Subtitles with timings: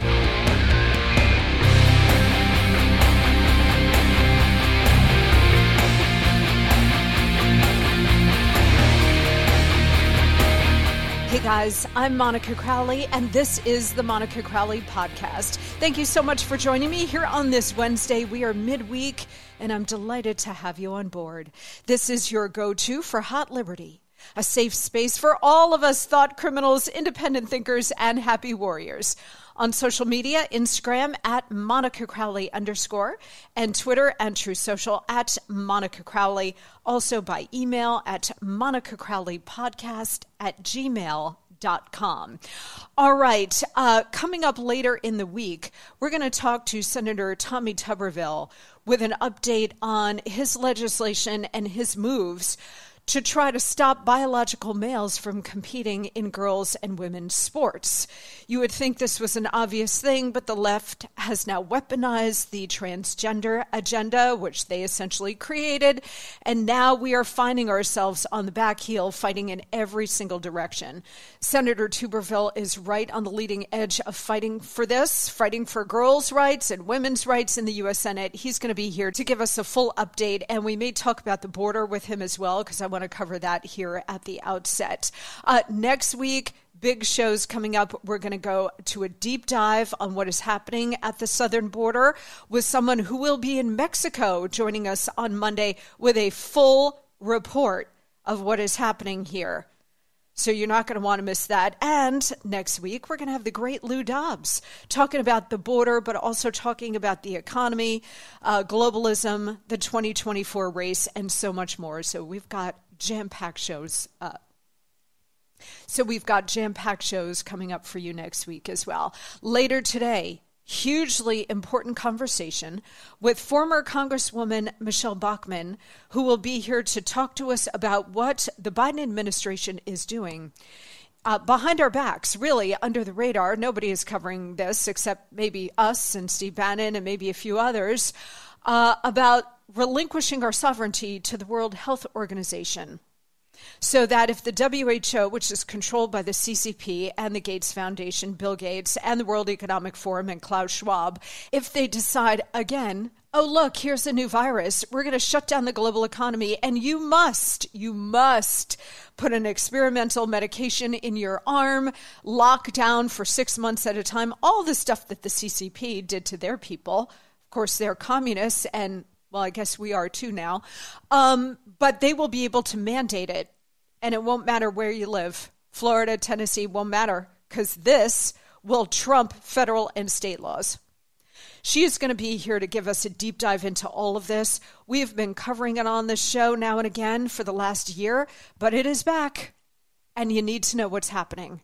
[0.00, 0.08] Hey
[11.42, 15.56] guys, I'm Monica Crowley, and this is the Monica Crowley Podcast.
[15.78, 18.24] Thank you so much for joining me here on this Wednesday.
[18.24, 19.26] We are midweek,
[19.58, 21.52] and I'm delighted to have you on board.
[21.86, 24.00] This is your go to for Hot Liberty,
[24.36, 29.16] a safe space for all of us thought criminals, independent thinkers, and happy warriors
[29.60, 33.18] on social media Instagram at Monica Crowley underscore,
[33.54, 36.56] and Twitter and Truth Social at Monica Crowley.
[36.86, 42.40] Also by email at Monica Crowley Podcast at gmail.com.
[42.96, 47.34] All right, uh, coming up later in the week, we're going to talk to Senator
[47.34, 48.50] Tommy Tuberville
[48.86, 52.56] with an update on his legislation and his moves
[53.10, 58.06] to try to stop biological males from competing in girls' and women's sports.
[58.46, 62.68] You would think this was an obvious thing, but the left has now weaponized the
[62.68, 66.02] transgender agenda, which they essentially created,
[66.42, 71.02] and now we are finding ourselves on the back heel fighting in every single direction.
[71.40, 76.30] Senator Tuberville is right on the leading edge of fighting for this, fighting for girls'
[76.30, 77.98] rights and women's rights in the U.S.
[77.98, 78.36] Senate.
[78.36, 81.20] He's going to be here to give us a full update, and we may talk
[81.20, 84.04] about the border with him as well, because I want want to cover that here
[84.08, 85.10] at the outset.
[85.44, 87.98] Uh, next week, big shows coming up.
[88.04, 91.68] We're going to go to a deep dive on what is happening at the southern
[91.68, 92.14] border
[92.50, 97.90] with someone who will be in Mexico joining us on Monday with a full report
[98.26, 99.66] of what is happening here.
[100.40, 101.76] So you're not going to want to miss that.
[101.82, 106.00] And next week, we're going to have the great Lou Dobbs talking about the border,
[106.00, 108.02] but also talking about the economy,
[108.40, 112.02] uh, globalism, the 2024 race, and so much more.
[112.02, 114.50] So we've got jam packed shows up.
[115.86, 119.14] So we've got jam packed shows coming up for you next week as well.
[119.42, 122.80] Later today, hugely important conversation
[123.20, 125.76] with former Congresswoman Michele Bachmann,
[126.10, 130.52] who will be here to talk to us about what the Biden administration is doing.
[131.24, 136.14] Uh, behind our backs, really under the radar, nobody is covering this except maybe us
[136.14, 138.14] and Steve Bannon and maybe a few others
[138.64, 139.44] uh, about
[139.74, 143.00] relinquishing our sovereignty to the World Health Organization.
[143.78, 148.32] So that if the WHO, which is controlled by the CCP and the Gates Foundation,
[148.32, 151.20] Bill Gates, and the World Economic Forum and Klaus Schwab,
[151.52, 155.64] if they decide again, oh, look, here's a new virus, we're going to shut down
[155.64, 158.76] the global economy, and you must, you must
[159.16, 161.92] put an experimental medication in your arm,
[162.24, 166.24] lock down for six months at a time, all the stuff that the CCP did
[166.24, 167.10] to their people.
[167.44, 170.62] Of course, they're communists and well, I guess we are too now.
[171.10, 173.48] Um, but they will be able to mandate it,
[174.02, 175.50] and it won't matter where you live.
[175.70, 180.78] Florida, Tennessee won't matter because this will trump federal and state laws.
[181.62, 184.26] She is going to be here to give us a deep dive into all of
[184.26, 184.60] this.
[184.86, 188.28] We have been covering it on this show now and again for the last year,
[188.58, 189.54] but it is back,
[190.16, 191.60] and you need to know what's happening.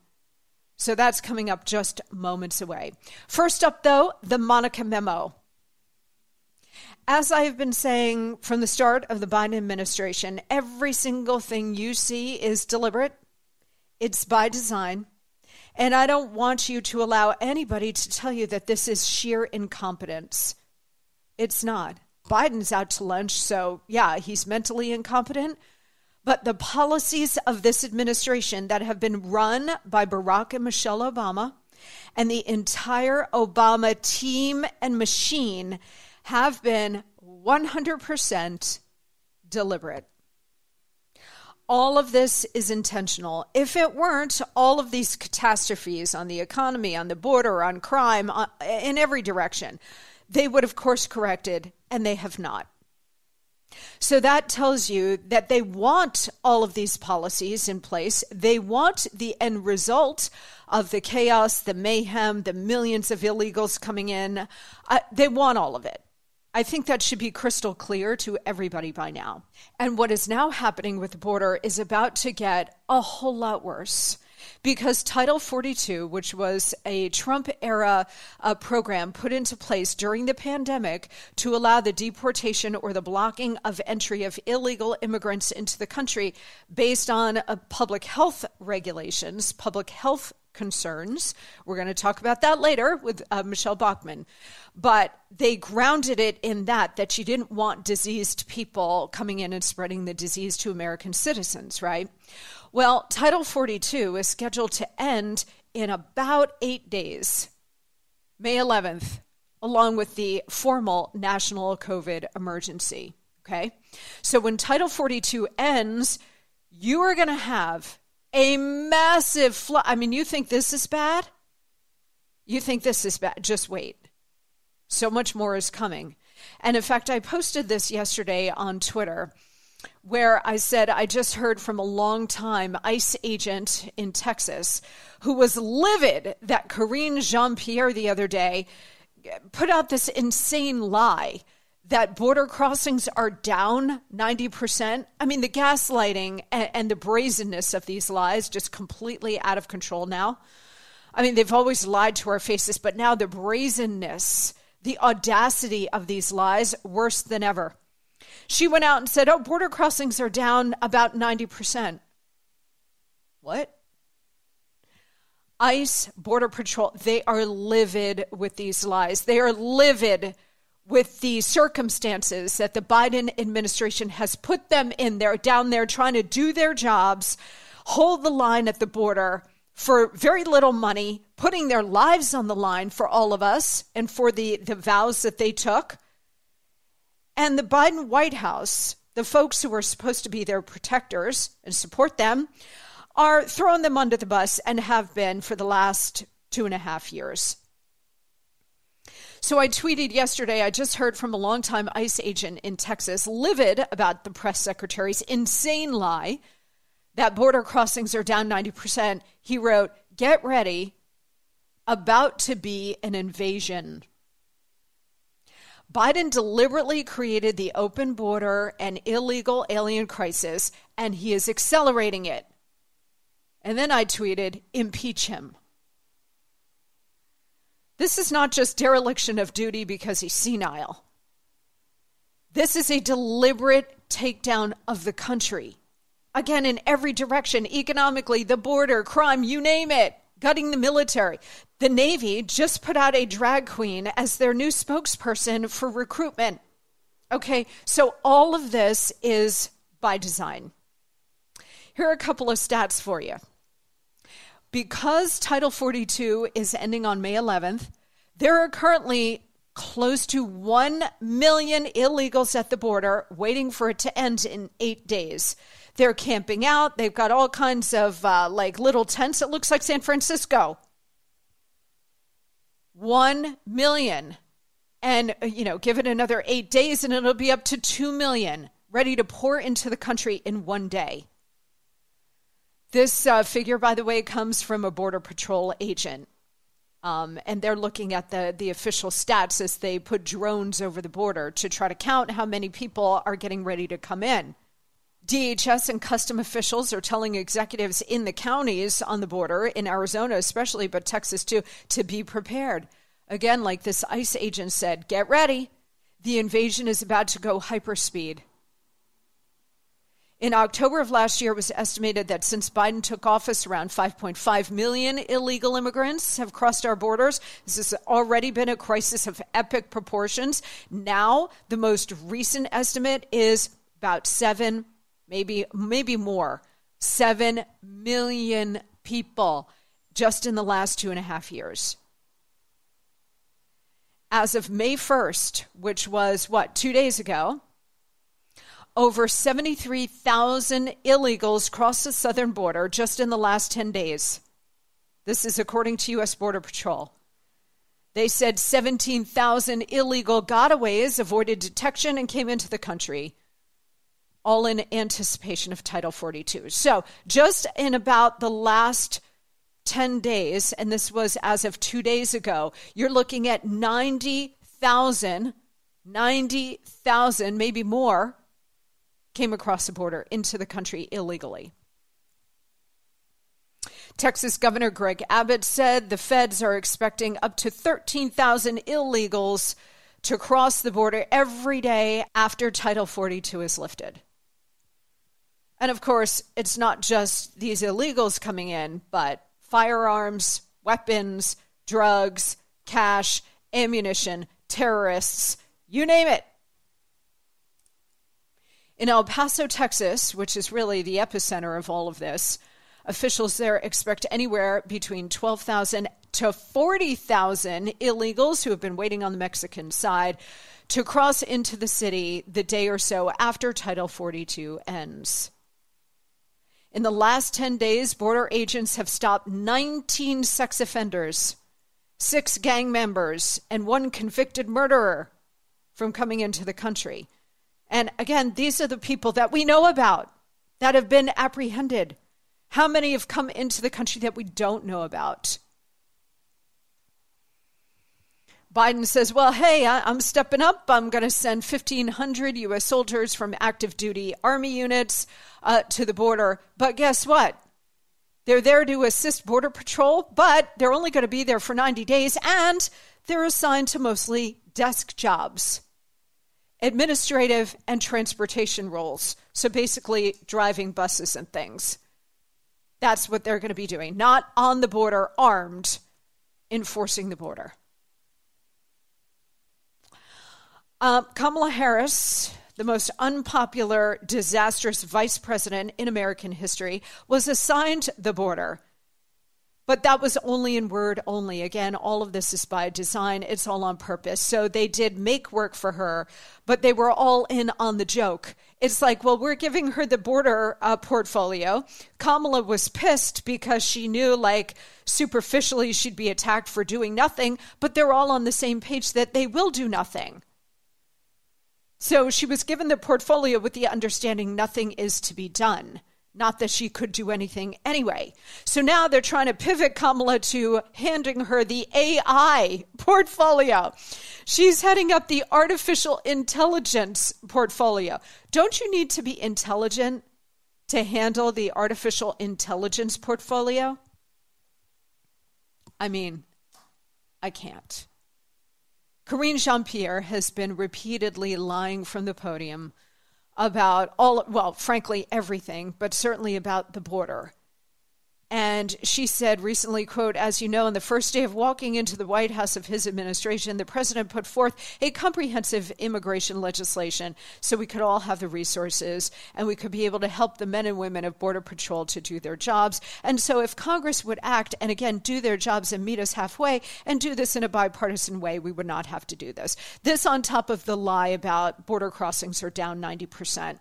[0.76, 2.92] So that's coming up just moments away.
[3.26, 5.34] First up, though, the Monica memo.
[7.08, 11.76] As I have been saying from the start of the Biden administration, every single thing
[11.76, 13.14] you see is deliberate,
[14.00, 15.06] it's by design.
[15.76, 19.44] And I don't want you to allow anybody to tell you that this is sheer
[19.44, 20.56] incompetence.
[21.38, 21.98] It's not.
[22.28, 25.58] Biden's out to lunch, so yeah, he's mentally incompetent.
[26.24, 31.52] But the policies of this administration that have been run by Barack and Michelle Obama
[32.16, 35.78] and the entire Obama team and machine
[36.26, 38.80] have been 100%
[39.48, 40.04] deliberate.
[41.68, 43.46] All of this is intentional.
[43.54, 48.28] If it weren't, all of these catastrophes on the economy, on the border, on crime,
[48.28, 49.78] uh, in every direction,
[50.28, 52.66] they would have course corrected, and they have not.
[54.00, 58.24] So that tells you that they want all of these policies in place.
[58.34, 60.28] They want the end result
[60.66, 64.48] of the chaos, the mayhem, the millions of illegals coming in.
[64.88, 66.02] Uh, they want all of it.
[66.56, 69.42] I think that should be crystal clear to everybody by now.
[69.78, 73.62] And what is now happening with the border is about to get a whole lot
[73.62, 74.16] worse
[74.62, 78.06] because Title 42, which was a Trump era
[78.40, 83.58] uh, program put into place during the pandemic to allow the deportation or the blocking
[83.58, 86.32] of entry of illegal immigrants into the country
[86.74, 91.34] based on uh, public health regulations, public health concerns.
[91.64, 94.26] We're going to talk about that later with uh, Michele Bachmann.
[94.74, 99.62] But they grounded it in that, that she didn't want diseased people coming in and
[99.62, 102.08] spreading the disease to American citizens, right?
[102.72, 107.50] Well, Title 42 is scheduled to end in about eight days,
[108.38, 109.20] May 11th,
[109.62, 113.14] along with the formal national COVID emergency.
[113.46, 113.70] Okay?
[114.22, 116.18] So when Title 42 ends,
[116.70, 117.98] you are going to have
[118.36, 119.84] a massive flood.
[119.86, 121.26] I mean, you think this is bad?
[122.44, 123.38] You think this is bad?
[123.40, 123.96] Just wait.
[124.88, 126.16] So much more is coming.
[126.60, 129.32] And in fact, I posted this yesterday on Twitter
[130.02, 134.82] where I said I just heard from a long time ICE agent in Texas
[135.20, 138.66] who was livid that Karine Jean Pierre the other day
[139.52, 141.40] put out this insane lie
[141.88, 145.06] that border crossings are down 90%.
[145.20, 149.68] I mean, the gaslighting and, and, the brazenness of these lies just completely out of
[149.68, 150.38] control now.
[151.14, 154.52] I mean, they've always lied to our faces, but now the brazenness,
[154.82, 157.74] the audacity of these lies, worse than ever.
[158.48, 162.00] She went out and said, Oh, border crossings are down about 90%.
[163.40, 163.72] What?
[165.58, 169.22] ICE, Border Patrol, they are livid with these lies.
[169.22, 170.34] They are livid
[170.88, 176.14] with the circumstances that the Biden administration has put them in there, down there, trying
[176.14, 177.36] to do their jobs,
[177.84, 179.42] hold the line at the border
[179.74, 184.10] for very little money, putting their lives on the line for all of us and
[184.10, 185.98] for the, the vows that they took.
[187.36, 191.74] And the Biden White House, the folks who are supposed to be their protectors and
[191.74, 192.48] support them,
[193.14, 196.78] are throwing them under the bus and have been for the last two and a
[196.78, 197.56] half years.
[199.46, 203.86] So I tweeted yesterday, I just heard from a longtime ICE agent in Texas, livid
[203.92, 206.40] about the press secretary's insane lie
[207.14, 209.20] that border crossings are down 90%.
[209.40, 210.96] He wrote, Get ready,
[211.86, 214.02] about to be an invasion.
[215.94, 222.46] Biden deliberately created the open border and illegal alien crisis, and he is accelerating it.
[223.62, 225.54] And then I tweeted, Impeach him.
[227.98, 231.04] This is not just dereliction of duty because he's senile.
[232.52, 235.76] This is a deliberate takedown of the country.
[236.34, 241.38] Again, in every direction economically, the border, crime, you name it, gutting the military.
[241.78, 246.60] The Navy just put out a drag queen as their new spokesperson for recruitment.
[247.32, 249.70] Okay, so all of this is
[250.00, 250.72] by design.
[251.94, 253.36] Here are a couple of stats for you
[254.70, 257.88] because Title 42 is ending on May 11th,
[258.38, 259.42] there are currently
[259.74, 265.06] close to 1 million illegals at the border waiting for it to end in eight
[265.06, 265.54] days.
[265.96, 266.96] They're camping out.
[266.96, 269.42] They've got all kinds of uh, like little tents.
[269.42, 270.78] It looks like San Francisco.
[272.94, 274.36] 1 million.
[275.02, 278.12] And, uh, you know, give it another eight days and it'll be up to 2
[278.12, 281.26] million ready to pour into the country in one day.
[282.92, 286.28] This uh, figure, by the way, comes from a Border Patrol agent.
[287.06, 291.08] Um, and they're looking at the, the official stats as they put drones over the
[291.08, 294.56] border to try to count how many people are getting ready to come in.
[295.24, 300.34] DHS and custom officials are telling executives in the counties on the border, in Arizona
[300.34, 302.88] especially, but Texas too, to be prepared.
[303.28, 305.70] Again, like this ICE agent said, get ready.
[306.24, 308.38] The invasion is about to go hyperspeed.
[310.38, 314.70] In October of last year, it was estimated that since Biden took office, around 5.5
[314.70, 317.40] million illegal immigrants have crossed our borders.
[317.64, 320.62] This has already been a crisis of epic proportions.
[320.90, 324.84] Now, the most recent estimate is about seven,
[325.26, 326.60] maybe maybe more,
[327.00, 329.70] seven million people
[330.12, 331.96] just in the last two and a half years.
[334.30, 337.62] As of May 1st, which was what, two days ago,
[338.96, 344.40] over 73,000 illegals crossed the southern border just in the last 10 days.
[345.26, 346.34] This is according to U.S.
[346.34, 347.12] Border Patrol.
[348.14, 353.34] They said 17,000 illegal gotaways avoided detection and came into the country,
[354.42, 356.70] all in anticipation of Title 42.
[356.70, 359.20] So, just in about the last
[359.84, 365.52] 10 days, and this was as of two days ago, you're looking at 90,000,
[366.06, 368.36] 90,000, maybe more
[369.36, 371.70] came across the border into the country illegally.
[374.16, 379.74] Texas Governor Greg Abbott said the feds are expecting up to 13,000 illegals
[380.22, 384.22] to cross the border every day after Title 42 is lifted.
[385.78, 393.42] And of course, it's not just these illegals coming in, but firearms, weapons, drugs, cash,
[393.74, 396.42] ammunition, terrorists, you name it.
[398.98, 402.58] In El Paso, Texas, which is really the epicenter of all of this,
[403.04, 409.38] officials there expect anywhere between 12,000 to 40,000 illegals who have been waiting on the
[409.38, 410.38] Mexican side
[410.88, 415.50] to cross into the city the day or so after Title 42 ends.
[416.90, 421.56] In the last 10 days, border agents have stopped 19 sex offenders,
[422.18, 425.30] six gang members, and one convicted murderer
[425.92, 427.28] from coming into the country.
[427.88, 430.30] And again, these are the people that we know about
[430.78, 432.16] that have been apprehended.
[432.70, 435.58] How many have come into the country that we don't know about?
[438.74, 440.84] Biden says, Well, hey, I'm stepping up.
[440.88, 442.84] I'm going to send 1,500 U.S.
[442.84, 445.26] soldiers from active duty Army units
[445.62, 446.60] uh, to the border.
[446.76, 447.56] But guess what?
[448.44, 452.04] They're there to assist Border Patrol, but they're only going to be there for 90
[452.04, 452.88] days, and
[453.26, 455.80] they're assigned to mostly desk jobs
[456.82, 459.36] administrative and transportation roles.
[459.52, 461.98] So basically, driving buses and things.
[463.00, 465.98] That's what they're going to be doing, not on the border, armed,
[466.70, 467.72] enforcing the border.
[471.00, 478.32] Uh, Kamala Harris, the most unpopular, disastrous vice president in American history, was assigned the
[478.32, 478.80] border
[479.86, 481.62] but that was only in word only.
[481.62, 484.40] Again, all of this is by design, it's all on purpose.
[484.40, 486.26] So they did make work for her,
[486.66, 488.54] but they were all in on the joke.
[488.80, 491.84] It's like, well, we're giving her the border uh, portfolio.
[492.18, 494.74] Kamala was pissed because she knew, like,
[495.06, 499.32] superficially she'd be attacked for doing nothing, but they're all on the same page that
[499.32, 500.42] they will do nothing.
[501.98, 506.00] So she was given the portfolio with the understanding nothing is to be done.
[506.36, 508.34] Not that she could do anything anyway.
[508.66, 513.94] So now they're trying to pivot Kamala to handing her the AI portfolio.
[514.44, 518.20] She's heading up the artificial intelligence portfolio.
[518.50, 520.24] Don't you need to be intelligent
[520.88, 523.98] to handle the artificial intelligence portfolio?
[525.98, 526.44] I mean,
[527.42, 528.06] I can't.
[529.26, 532.92] Karine Jean Pierre has been repeatedly lying from the podium
[533.56, 537.52] about all, well, frankly, everything, but certainly about the border.
[538.48, 542.16] And she said recently, quote, as you know, on the first day of walking into
[542.16, 547.76] the White House of his administration, the president put forth a comprehensive immigration legislation so
[547.76, 550.86] we could all have the resources and we could be able to help the men
[550.86, 553.00] and women of Border Patrol to do their jobs.
[553.24, 556.82] And so if Congress would act and again do their jobs and meet us halfway
[557.04, 559.76] and do this in a bipartisan way, we would not have to do this.
[560.04, 563.80] This on top of the lie about border crossings are down 90%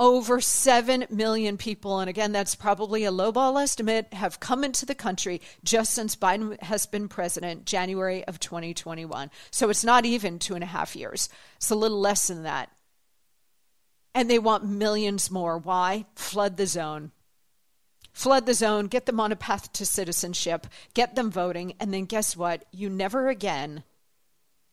[0.00, 4.94] over 7 million people, and again, that's probably a lowball estimate, have come into the
[4.94, 9.30] country just since Biden has been president, January of 2021.
[9.50, 12.70] So it's not even two and a half years, it's a little less than that.
[14.14, 15.58] And they want millions more.
[15.58, 16.06] Why?
[16.16, 17.12] Flood the zone.
[18.12, 22.06] Flood the zone, get them on a path to citizenship, get them voting, and then
[22.06, 22.64] guess what?
[22.72, 23.84] You never again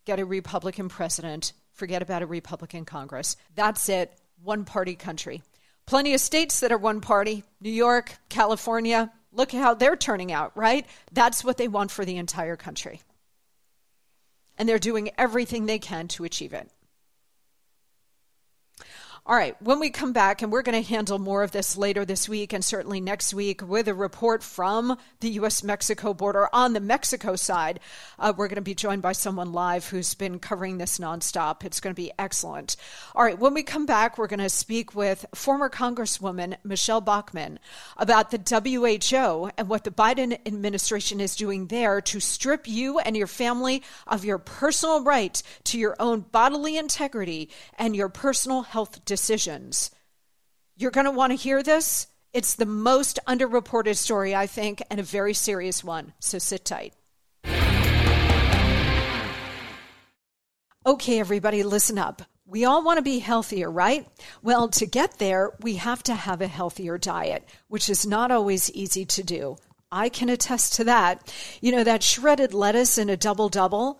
[0.05, 1.51] get a Republican president.
[1.73, 3.35] Forget about a Republican Congress.
[3.53, 5.41] That's it one party country.
[5.85, 9.11] Plenty of states that are one party New York, California.
[9.31, 10.85] Look how they're turning out, right?
[11.11, 13.01] That's what they want for the entire country.
[14.57, 16.69] And they're doing everything they can to achieve it.
[19.27, 22.05] All right, when we come back, and we're going to handle more of this later
[22.05, 25.65] this week and certainly next week with a report from the U.S.
[25.65, 27.81] Mexico border on the Mexico side.
[28.17, 31.65] Uh, we're going to be joined by someone live who's been covering this nonstop.
[31.65, 32.77] It's going to be excellent.
[33.15, 37.59] All right, when we come back, we're going to speak with former Congresswoman Michele Bachmann
[37.97, 43.17] about the WHO and what the Biden administration is doing there to strip you and
[43.17, 49.03] your family of your personal right to your own bodily integrity and your personal health
[49.17, 49.89] decisions.
[50.75, 52.05] You're going to want to hear this.
[52.33, 56.13] It's the most underreported story, I think, and a very serious one.
[56.19, 56.93] So sit tight.
[60.85, 62.21] Okay, everybody, listen up.
[62.45, 64.07] We all want to be healthier, right?
[64.43, 68.71] Well, to get there, we have to have a healthier diet, which is not always
[68.71, 69.57] easy to do.
[69.91, 71.33] I can attest to that.
[71.59, 73.99] You know, that shredded lettuce in a double double,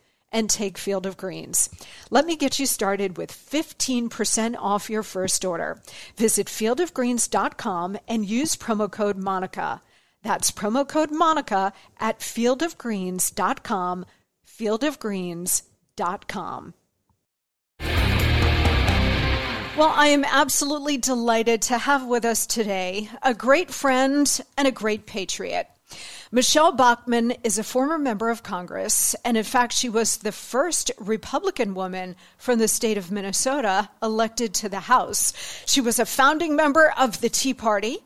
[0.31, 1.69] and take Field of Greens.
[2.09, 5.81] Let me get you started with 15% off your first order.
[6.15, 9.81] Visit fieldofgreens.com and use promo code MONICA.
[10.23, 14.05] That's promo code MONICA at fieldofgreens.com,
[14.47, 16.73] fieldofgreens.com.
[19.77, 24.71] Well, I am absolutely delighted to have with us today a great friend and a
[24.71, 25.69] great patriot.
[26.31, 30.89] Michele Bachmann is a former member of Congress, and in fact, she was the first
[30.97, 35.33] Republican woman from the state of Minnesota elected to the House.
[35.65, 37.99] She was a founding member of the Tea Party,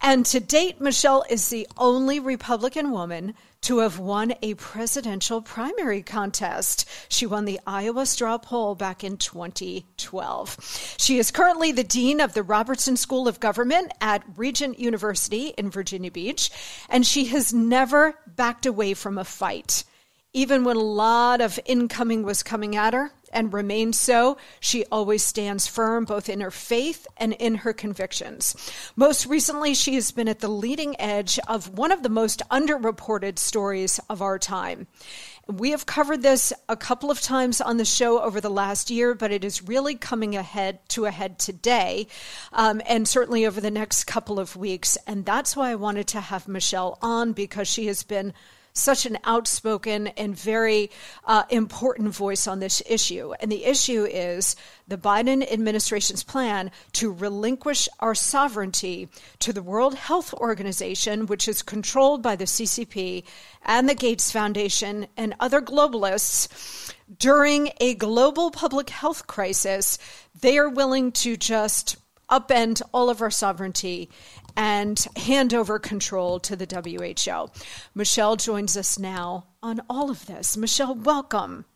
[0.00, 3.34] and to date, Michele is the only Republican woman
[3.66, 6.88] to have won a presidential primary contest.
[7.08, 10.94] She won the Iowa straw poll back in 2012.
[10.98, 15.68] She is currently the dean of the Robertson School of Government at Regent University in
[15.68, 16.48] Virginia Beach,
[16.88, 19.82] and she has never backed away from a fight.
[20.32, 24.38] Even when a lot of incoming was coming at her, and remains so.
[24.58, 28.56] She always stands firm both in her faith and in her convictions.
[28.96, 33.38] Most recently, she has been at the leading edge of one of the most underreported
[33.38, 34.86] stories of our time.
[35.48, 39.14] We have covered this a couple of times on the show over the last year,
[39.14, 42.08] but it is really coming ahead to a head today,
[42.52, 44.98] um, and certainly over the next couple of weeks.
[45.06, 48.32] And that's why I wanted to have Michele on because she has been
[48.76, 50.90] such an outspoken and very
[51.24, 53.32] uh, important voice on this issue.
[53.40, 59.08] And the issue is the Biden administration's plan to relinquish our sovereignty
[59.40, 63.24] to the World Health Organization, which is controlled by the CCP
[63.64, 66.92] and the Gates Foundation and other globalists.
[67.18, 69.98] During a global public health crisis,
[70.40, 71.96] they are willing to just
[72.30, 74.10] upend all of our sovereignty
[74.56, 77.50] and hand over control to the WHO.
[77.94, 80.56] Michele joins us now on all of this.
[80.56, 81.66] Michele, welcome.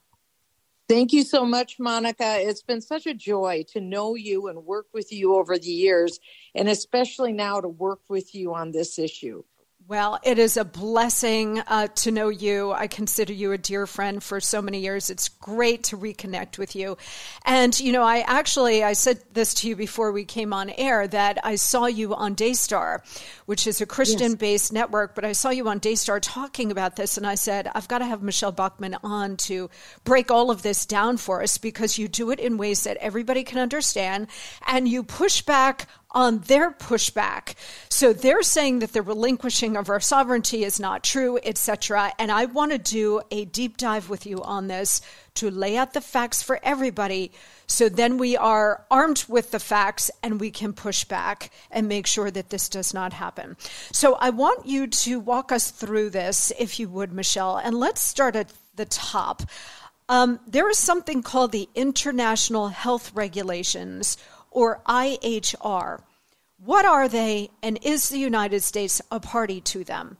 [0.88, 2.38] Thank you so much, Monica.
[2.40, 6.18] It's been such a joy to know you and work with you over the years,
[6.52, 9.44] and especially now to work with you on this issue.
[9.90, 12.70] Well, it is a blessing uh, to know you.
[12.70, 15.10] I consider you a dear friend for so many years.
[15.10, 16.96] It's great to reconnect with you.
[17.44, 21.08] And, you know, I actually, I said this to you before we came on air
[21.08, 23.02] that I saw you on Daystar,
[23.46, 24.72] which is a Christian based yes.
[24.74, 27.16] network, but I saw you on Daystar talking about this.
[27.16, 29.70] And I said, I've got to have Michele Bachmann on to
[30.04, 33.42] break all of this down for us because you do it in ways that everybody
[33.42, 34.28] can understand
[34.68, 37.54] and you push back on their pushback.
[37.88, 42.12] So they're saying that the relinquishing of our sovereignty is not true, etc.
[42.18, 45.00] And I want to do a deep dive with you on this
[45.34, 47.32] to lay out the facts for everybody.
[47.66, 52.06] So then we are armed with the facts and we can push back and make
[52.06, 53.56] sure that this does not happen.
[53.92, 57.56] So I want you to walk us through this, if you would, Michele.
[57.56, 59.42] And let's start at the top.
[60.08, 64.16] Um, there is something called the International Health Regulations,
[64.50, 66.02] or IHR.
[66.58, 70.18] What are they, and is the United States a party to them?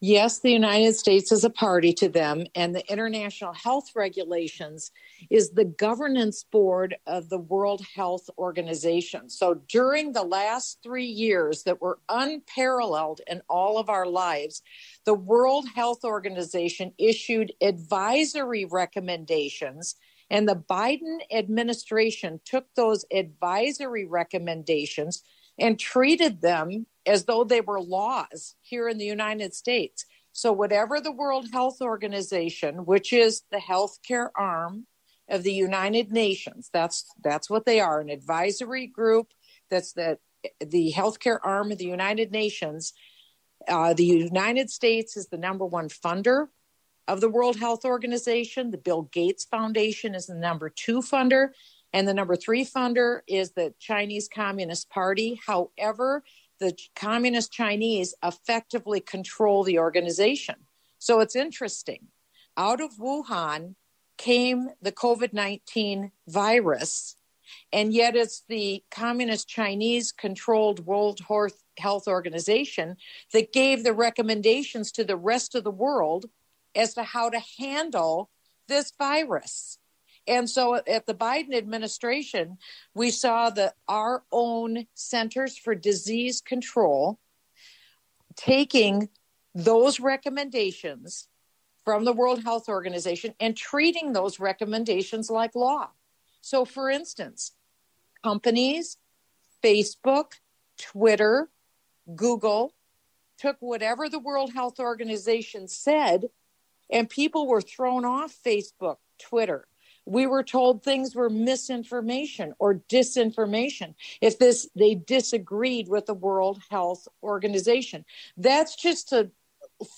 [0.00, 4.92] Yes, the United States is a party to them, and the International Health Regulations
[5.28, 9.28] is the governance board of the World Health Organization.
[9.28, 14.62] So during the last three years that were unparalleled in all of our lives,
[15.04, 19.96] the World Health Organization issued advisory recommendations,
[20.30, 25.22] and the Biden administration took those advisory recommendations
[25.58, 30.04] and treated them as though they were laws here in the United States.
[30.32, 34.86] So, whatever the World Health Organization, which is the healthcare arm
[35.28, 39.32] of the United Nations, that's that's what they are, an advisory group
[39.70, 40.18] that's the
[40.60, 42.92] the healthcare arm of the United Nations.
[43.66, 46.46] Uh, the United States is the number one funder
[47.08, 48.70] of the World Health Organization.
[48.70, 51.48] The Bill Gates Foundation is the number two funder.
[51.94, 55.40] And the number three funder is the Chinese Communist Party.
[55.44, 56.22] However,
[56.60, 60.56] the Communist Chinese effectively control the organization.
[60.98, 62.08] So it's interesting.
[62.56, 63.74] Out of Wuhan
[64.18, 67.16] came the COVID 19 virus,
[67.72, 71.20] and yet it's the Communist Chinese controlled World
[71.78, 72.96] Health Organization
[73.32, 76.26] that gave the recommendations to the rest of the world
[76.78, 78.30] as to how to handle
[78.68, 79.78] this virus.
[80.26, 82.58] And so at the Biden administration,
[82.94, 87.18] we saw that our own Centers for Disease Control
[88.36, 89.08] taking
[89.54, 91.28] those recommendations
[91.84, 95.88] from the World Health Organization and treating those recommendations like law.
[96.42, 97.52] So, for instance,
[98.22, 98.98] companies,
[99.64, 100.32] Facebook,
[100.78, 101.48] Twitter,
[102.14, 102.74] Google
[103.38, 106.26] took whatever the World Health Organization said,
[106.90, 109.66] and people were thrown off Facebook, Twitter,
[110.06, 116.60] we were told things were misinformation or disinformation if this they disagreed with the world
[116.70, 118.04] health organization.
[118.36, 119.30] That's just a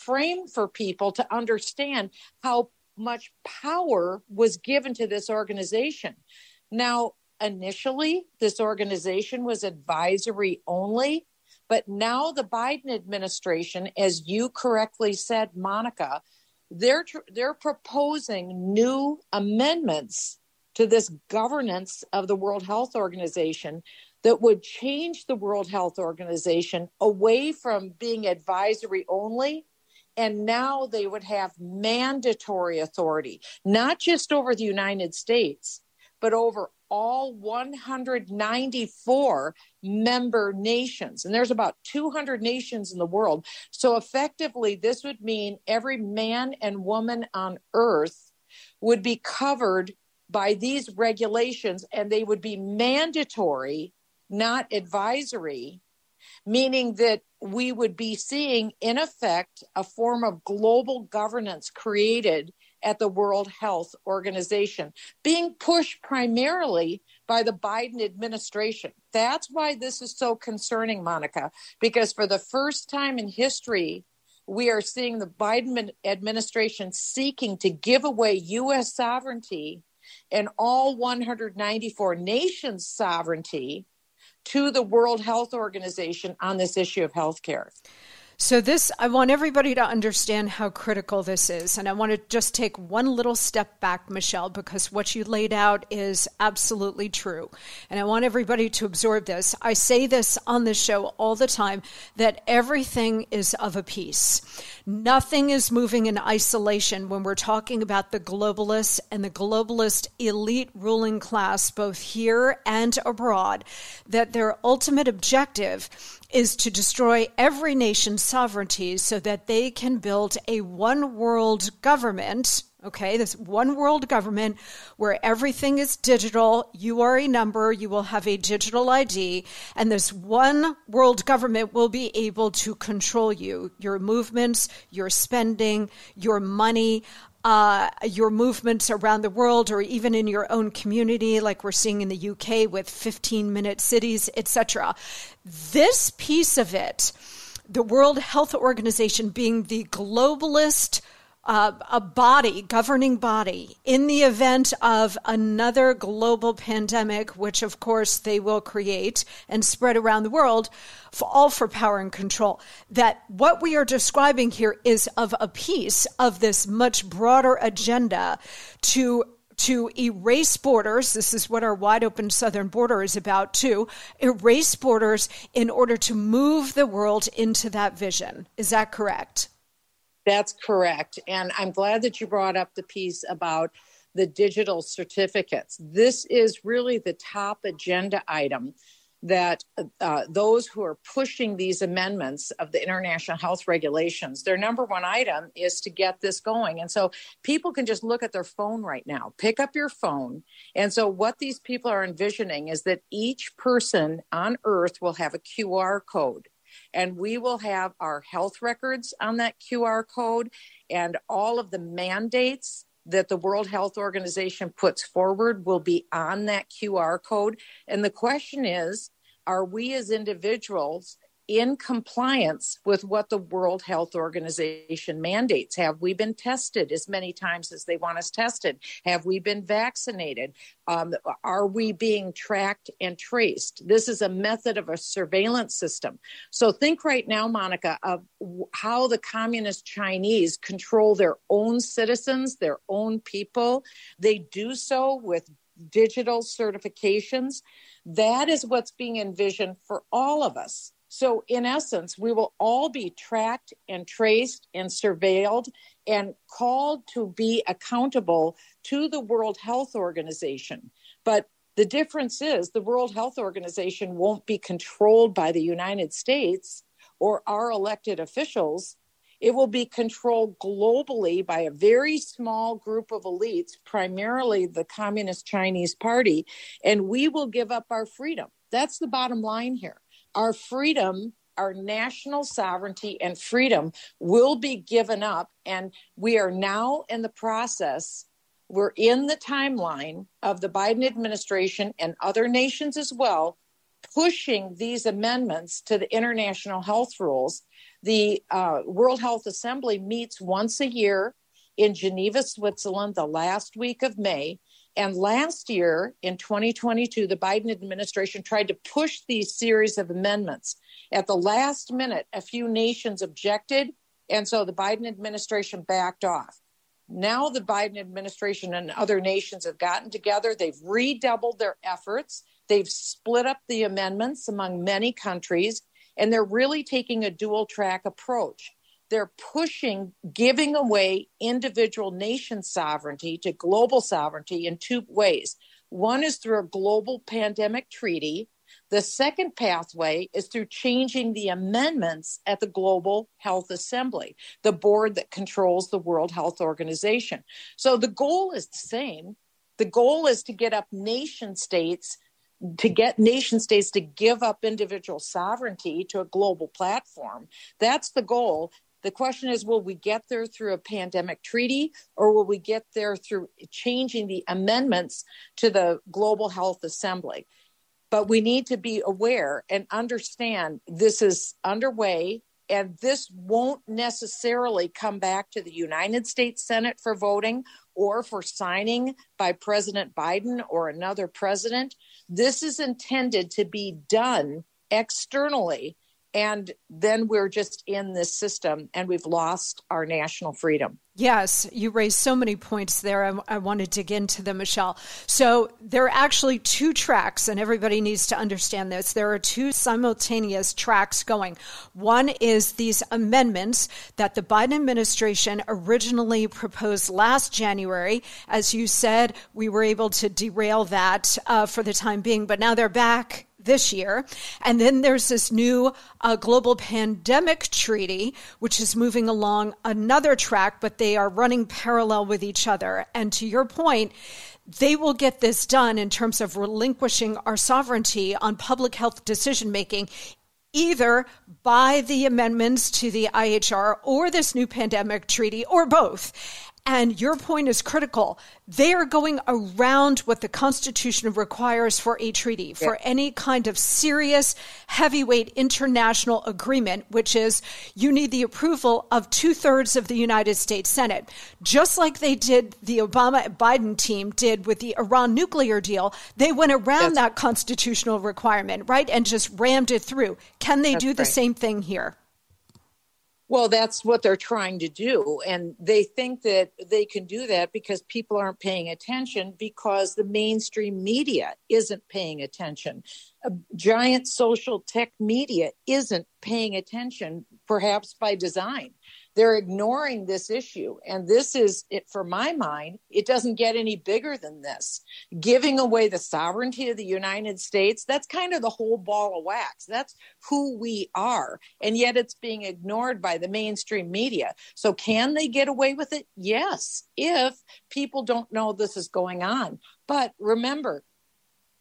[0.00, 2.11] frame for people to understand
[2.42, 6.16] how much power was given to this organization.
[6.72, 11.26] Now initially this organization was advisory only
[11.68, 16.20] but now the biden administration as you correctly said monica
[16.71, 20.39] they're they're proposing new amendments
[20.75, 23.83] to this governance of the World Health Organization
[24.23, 29.67] that would change the World Health Organization away from being advisory only.
[30.17, 35.81] And now they would have mandatory authority not just over the United States
[36.21, 41.24] but over all 194 member nations.
[41.24, 43.46] And there's about 200 nations in the world.
[43.70, 48.31] So effectively, this would mean every man and woman on earth
[48.81, 49.94] would be covered
[50.29, 53.92] by these regulations and they would be mandatory,
[54.29, 55.81] not advisory,
[56.46, 62.99] meaning that we would be seeing, in effect, a form of global governance created at
[62.99, 68.93] the World Health Organization, being pushed primarily by the Biden administration.
[69.12, 74.05] That's why this is so concerning, Monica, because for the first time in history,
[74.47, 78.95] we are seeing the Biden administration seeking to give away U.S.
[78.95, 79.83] sovereignty
[80.33, 83.87] and all 194 nations' sovereignty
[84.47, 87.69] to the World Health Organization on this issue of healthcare.
[88.42, 91.76] So, this, I want everybody to understand how critical this is.
[91.76, 95.53] And I want to just take one little step back, Michele, because what you laid
[95.53, 97.50] out is absolutely true.
[97.90, 99.55] And I want everybody to absorb this.
[99.61, 101.83] I say this on the show all the time
[102.16, 104.40] that everything is of a piece.
[104.87, 110.71] Nothing is moving in isolation when we're talking about the globalists and the globalist elite
[110.75, 113.64] ruling class, both here and abroad,
[114.09, 115.90] that their ultimate objective
[116.31, 122.62] is to destroy every nation's sovereignty so that they can build a one world government.
[122.83, 124.57] Okay, this one world government
[124.97, 126.71] where everything is digital.
[126.73, 129.45] You are a number, you will have a digital ID,
[129.77, 135.90] and this one world government will be able to control you, your movements, your spending,
[136.16, 137.05] your money.
[137.43, 142.03] uh, your movements around the world or even in your own community, like we're seeing
[142.03, 144.95] in the UK with 15 minute cities, etc.
[145.73, 147.12] This piece of it,
[147.66, 151.01] the World Health Organization being the globalist
[151.44, 158.18] uh, a body, governing body, in the event of another global pandemic, which of course
[158.18, 160.68] they will create and spread around the world,
[161.12, 162.61] for all for power and control.
[162.90, 168.38] That what we are describing here is of a piece of this much broader agenda
[168.83, 169.24] to
[169.57, 171.12] to erase borders.
[171.12, 173.88] This is what our wide open southern border is about, too.
[174.18, 178.48] Erase borders in order to move the world into that vision.
[178.57, 179.50] Is that correct?
[180.27, 181.19] That's correct.
[181.27, 183.71] And I'm glad that you brought up the piece about
[184.15, 185.79] the digital certificates.
[185.81, 188.75] This is really the top agenda item
[189.23, 189.63] that
[190.01, 195.05] uh, those who are pushing these amendments of the international health regulations, their number one
[195.05, 196.81] item is to get this going.
[196.81, 197.11] And so
[197.43, 200.43] people can just look at their phone right now, pick up your phone.
[200.75, 205.35] And so what these people are envisioning is that each person on earth will have
[205.35, 206.49] a QR code
[206.92, 210.50] and we will have our health records on that QR code
[210.88, 216.46] and all of the mandates that the World Health Organization puts forward will be on
[216.46, 217.59] that QR code.
[217.88, 219.11] And the question is
[219.46, 221.16] are we as individuals
[221.51, 225.75] in compliance with what the World Health Organization mandates.
[225.75, 228.79] Have we been tested as many times as they want us tested?
[229.05, 230.53] Have we been vaccinated?
[230.87, 233.83] Um, are we being tracked and traced?
[233.85, 236.21] This is a method of a surveillance system.
[236.53, 238.23] So think right now, Monica, of
[238.73, 243.83] how the communist Chinese control their own citizens, their own people.
[244.21, 245.51] They do so with
[245.91, 247.63] digital certifications.
[248.07, 250.93] That is what's being envisioned for all of us.
[251.12, 255.68] So, in essence, we will all be tracked and traced and surveilled
[256.07, 260.92] and called to be accountable to the World Health Organization.
[261.25, 266.85] But the difference is the World Health Organization won't be controlled by the United States
[267.18, 268.94] or our elected officials.
[269.40, 275.44] It will be controlled globally by a very small group of elites, primarily the Communist
[275.44, 276.46] Chinese Party,
[276.85, 278.46] and we will give up our freedom.
[278.70, 280.01] That's the bottom line here
[280.35, 285.51] our freedom our national sovereignty and freedom will be given up.
[285.66, 288.25] And we are now in the process,
[288.71, 293.59] we're in the timeline of the Biden administration and other nations as well,
[294.14, 297.62] pushing these amendments to the international health rules.
[298.03, 301.35] The uh, World Health Assembly meets once a year
[301.77, 304.61] in Geneva, Switzerland, the last week of May.
[304.96, 310.76] And last year in 2022, the Biden administration tried to push these series of amendments.
[311.12, 313.90] At the last minute, a few nations objected,
[314.29, 316.61] and so the Biden administration backed off.
[317.09, 320.55] Now, the Biden administration and other nations have gotten together.
[320.55, 322.44] They've redoubled their efforts.
[322.68, 325.83] They've split up the amendments among many countries,
[326.16, 328.72] and they're really taking a dual track approach
[329.11, 335.57] they're pushing giving away individual nation sovereignty to global sovereignty in two ways.
[335.90, 338.49] One is through a global pandemic treaty.
[338.90, 345.16] The second pathway is through changing the amendments at the Global Health Assembly, the board
[345.16, 347.42] that controls the World Health Organization.
[347.77, 349.37] So the goal is the same.
[349.79, 352.16] The goal is to get up nation states
[352.79, 357.49] to get nation states to give up individual sovereignty to a global platform.
[357.79, 358.70] That's the goal.
[359.03, 362.85] The question is will we get there through a pandemic treaty or will we get
[362.95, 365.25] there through changing the amendments
[365.57, 367.47] to the Global Health Assembly?
[368.11, 374.89] But we need to be aware and understand this is underway and this won't necessarily
[374.89, 377.65] come back to the United States Senate for voting
[377.97, 381.97] or for signing by President Biden or another president.
[382.29, 385.97] This is intended to be done externally
[386.33, 390.99] and then we're just in this system and we've lost our national freedom.
[391.16, 393.25] Yes, you raised so many points there.
[393.25, 394.97] I, I want to dig into them, Michele.
[395.27, 399.12] So, there are actually two tracks, and everybody needs to understand this.
[399.12, 401.59] There are two simultaneous tracks going.
[401.93, 408.23] One is these amendments that the Biden administration originally proposed last January.
[408.49, 412.61] As you said, we were able to derail that uh, for the time being, but
[412.61, 414.25] now they're back this year.
[414.62, 420.81] And then there's this new uh, global pandemic treaty, which is moving along another track,
[420.81, 423.07] but they are running parallel with each other.
[423.14, 424.12] And to your point,
[424.79, 429.73] they will get this done in terms of relinquishing our sovereignty on public health decision
[429.73, 430.09] making
[430.73, 431.27] either
[431.62, 436.33] by the amendments to the IHR or this new pandemic treaty or both.
[436.87, 438.38] And your point is critical.
[438.66, 443.03] They are going around what the Constitution requires for a treaty, for yeah.
[443.03, 444.55] any kind of serious,
[444.87, 447.62] heavyweight international agreement, which is
[447.95, 451.29] you need the approval of two thirds of the United States Senate.
[451.62, 456.51] Just like they did, the Obama Biden team did with the Iran nuclear deal, they
[456.51, 459.09] went around that constitutional requirement, right?
[459.11, 460.38] And just rammed it through.
[460.59, 461.33] Can they do the right.
[461.33, 462.16] same thing here?
[463.51, 465.41] Well, that's what they're trying to do.
[465.45, 470.23] And they think that they can do that because people aren't paying attention because the
[470.23, 473.03] mainstream media isn't paying attention.
[473.45, 478.93] A giant social tech media isn't paying attention, perhaps by design.
[479.37, 480.97] They're ignoring this issue.
[481.07, 485.03] And this is it for my mind, it doesn't get any bigger than this.
[485.38, 489.45] Giving away the sovereignty of the United States, that's kind of the whole ball of
[489.45, 489.87] wax.
[489.87, 490.14] That's
[490.49, 491.61] who we are.
[491.81, 494.55] And yet it's being ignored by the mainstream media.
[494.75, 496.27] So can they get away with it?
[496.37, 497.55] Yes, if
[497.88, 499.79] people don't know this is going on.
[500.09, 501.05] But remember,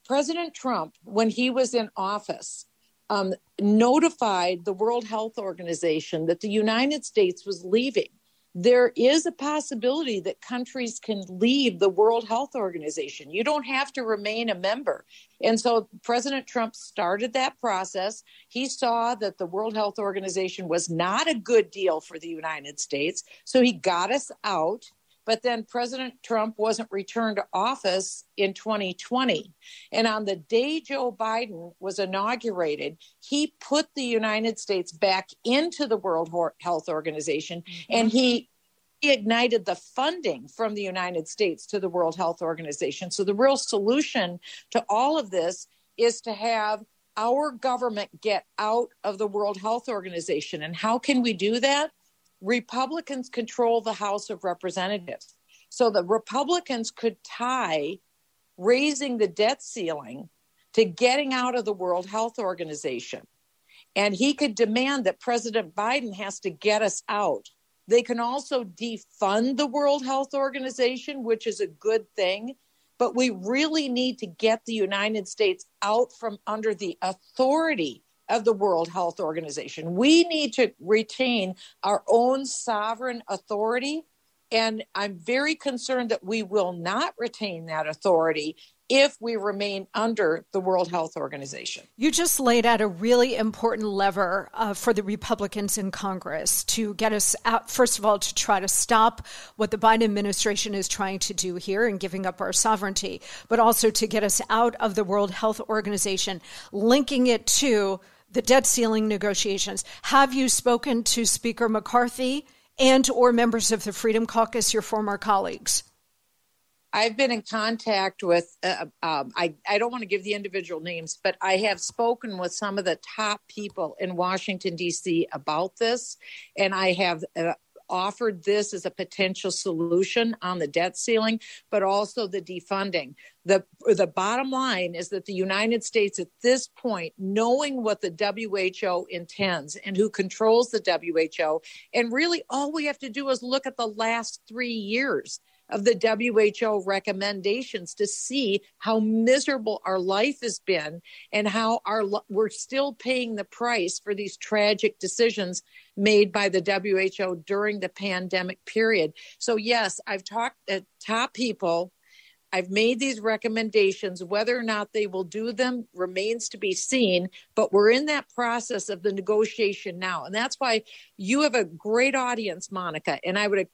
[0.05, 2.65] President Trump, when he was in office,
[3.09, 8.09] um, notified the World Health Organization that the United States was leaving.
[8.55, 13.29] There is a possibility that countries can leave the World Health Organization.
[13.29, 15.05] You don't have to remain a member.
[15.41, 18.23] And so President Trump started that process.
[18.47, 22.79] He saw that the World Health Organization was not a good deal for the United
[22.79, 23.23] States.
[23.45, 24.85] So he got us out.
[25.29, 29.53] But then President Trump wasn't returned to office in 2020.
[29.91, 35.85] And on the day Joe Biden was inaugurated, he put the United States back into
[35.85, 37.93] the World Health Organization mm-hmm.
[37.93, 38.49] and he
[39.03, 43.11] ignited the funding from the United States to the World Health Organization.
[43.11, 44.39] So the real solution
[44.71, 46.83] to all of this is to have
[47.17, 50.63] our government get out of the World Health Organization.
[50.63, 51.91] And how can we do that?
[52.41, 55.35] Republicans control the House of Representatives.
[55.69, 57.99] So the Republicans could tie
[58.57, 60.29] raising the debt ceiling
[60.73, 63.25] to getting out of the World Health Organization.
[63.95, 67.49] And he could demand that President Biden has to get us out.
[67.87, 72.55] They can also defund the World Health Organization, which is a good thing.
[72.99, 78.45] But we really need to get the United States out from under the authority of
[78.45, 79.95] the World Health Organization.
[79.95, 84.03] We need to retain our own sovereign authority.
[84.51, 88.55] And I'm very concerned that we will not retain that authority
[88.89, 91.83] if we remain under the World Health Organization.
[91.95, 96.95] You just laid out a really important lever uh, for the Republicans in Congress to
[96.95, 100.87] get us out, first of all, to try to stop what the Biden administration is
[100.87, 104.75] trying to do here and giving up our sovereignty, but also to get us out
[104.79, 107.99] of the World Health Organization, linking it to
[108.31, 109.83] the debt ceiling negotiations.
[110.03, 112.45] Have you spoken to Speaker McCarthy
[112.77, 115.83] and or members of the Freedom Caucus, your former colleagues?
[116.91, 120.81] I've been in contact with, uh, um, I, I don't want to give the individual
[120.81, 125.27] names, but I have spoken with some of the top people in Washington, D.C.
[125.31, 126.17] about this.
[126.57, 127.53] And I have uh,
[127.89, 133.15] offered this as a potential solution on the debt ceiling, but also the defunding.
[133.45, 138.11] The, the bottom line is that the United States, at this point, knowing what the
[138.11, 141.61] WHO intends and who controls the WHO,
[141.93, 145.83] and really all we have to do is look at the last three years of
[145.83, 145.97] the
[146.59, 151.01] WHO recommendations to see how miserable our life has been
[151.31, 155.61] and how our we're still paying the price for these tragic decisions
[155.95, 159.13] made by the WHO during the pandemic period.
[159.37, 161.91] So yes, I've talked to top people
[162.51, 164.23] I've made these recommendations.
[164.23, 168.29] Whether or not they will do them remains to be seen, but we're in that
[168.33, 170.25] process of the negotiation now.
[170.25, 170.83] And that's why
[171.17, 173.19] you have a great audience, Monica.
[173.23, 173.67] And I would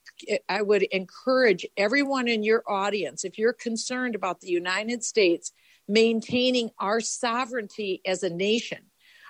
[0.50, 5.52] I would encourage everyone in your audience, if you're concerned about the United States
[5.88, 8.80] maintaining our sovereignty as a nation,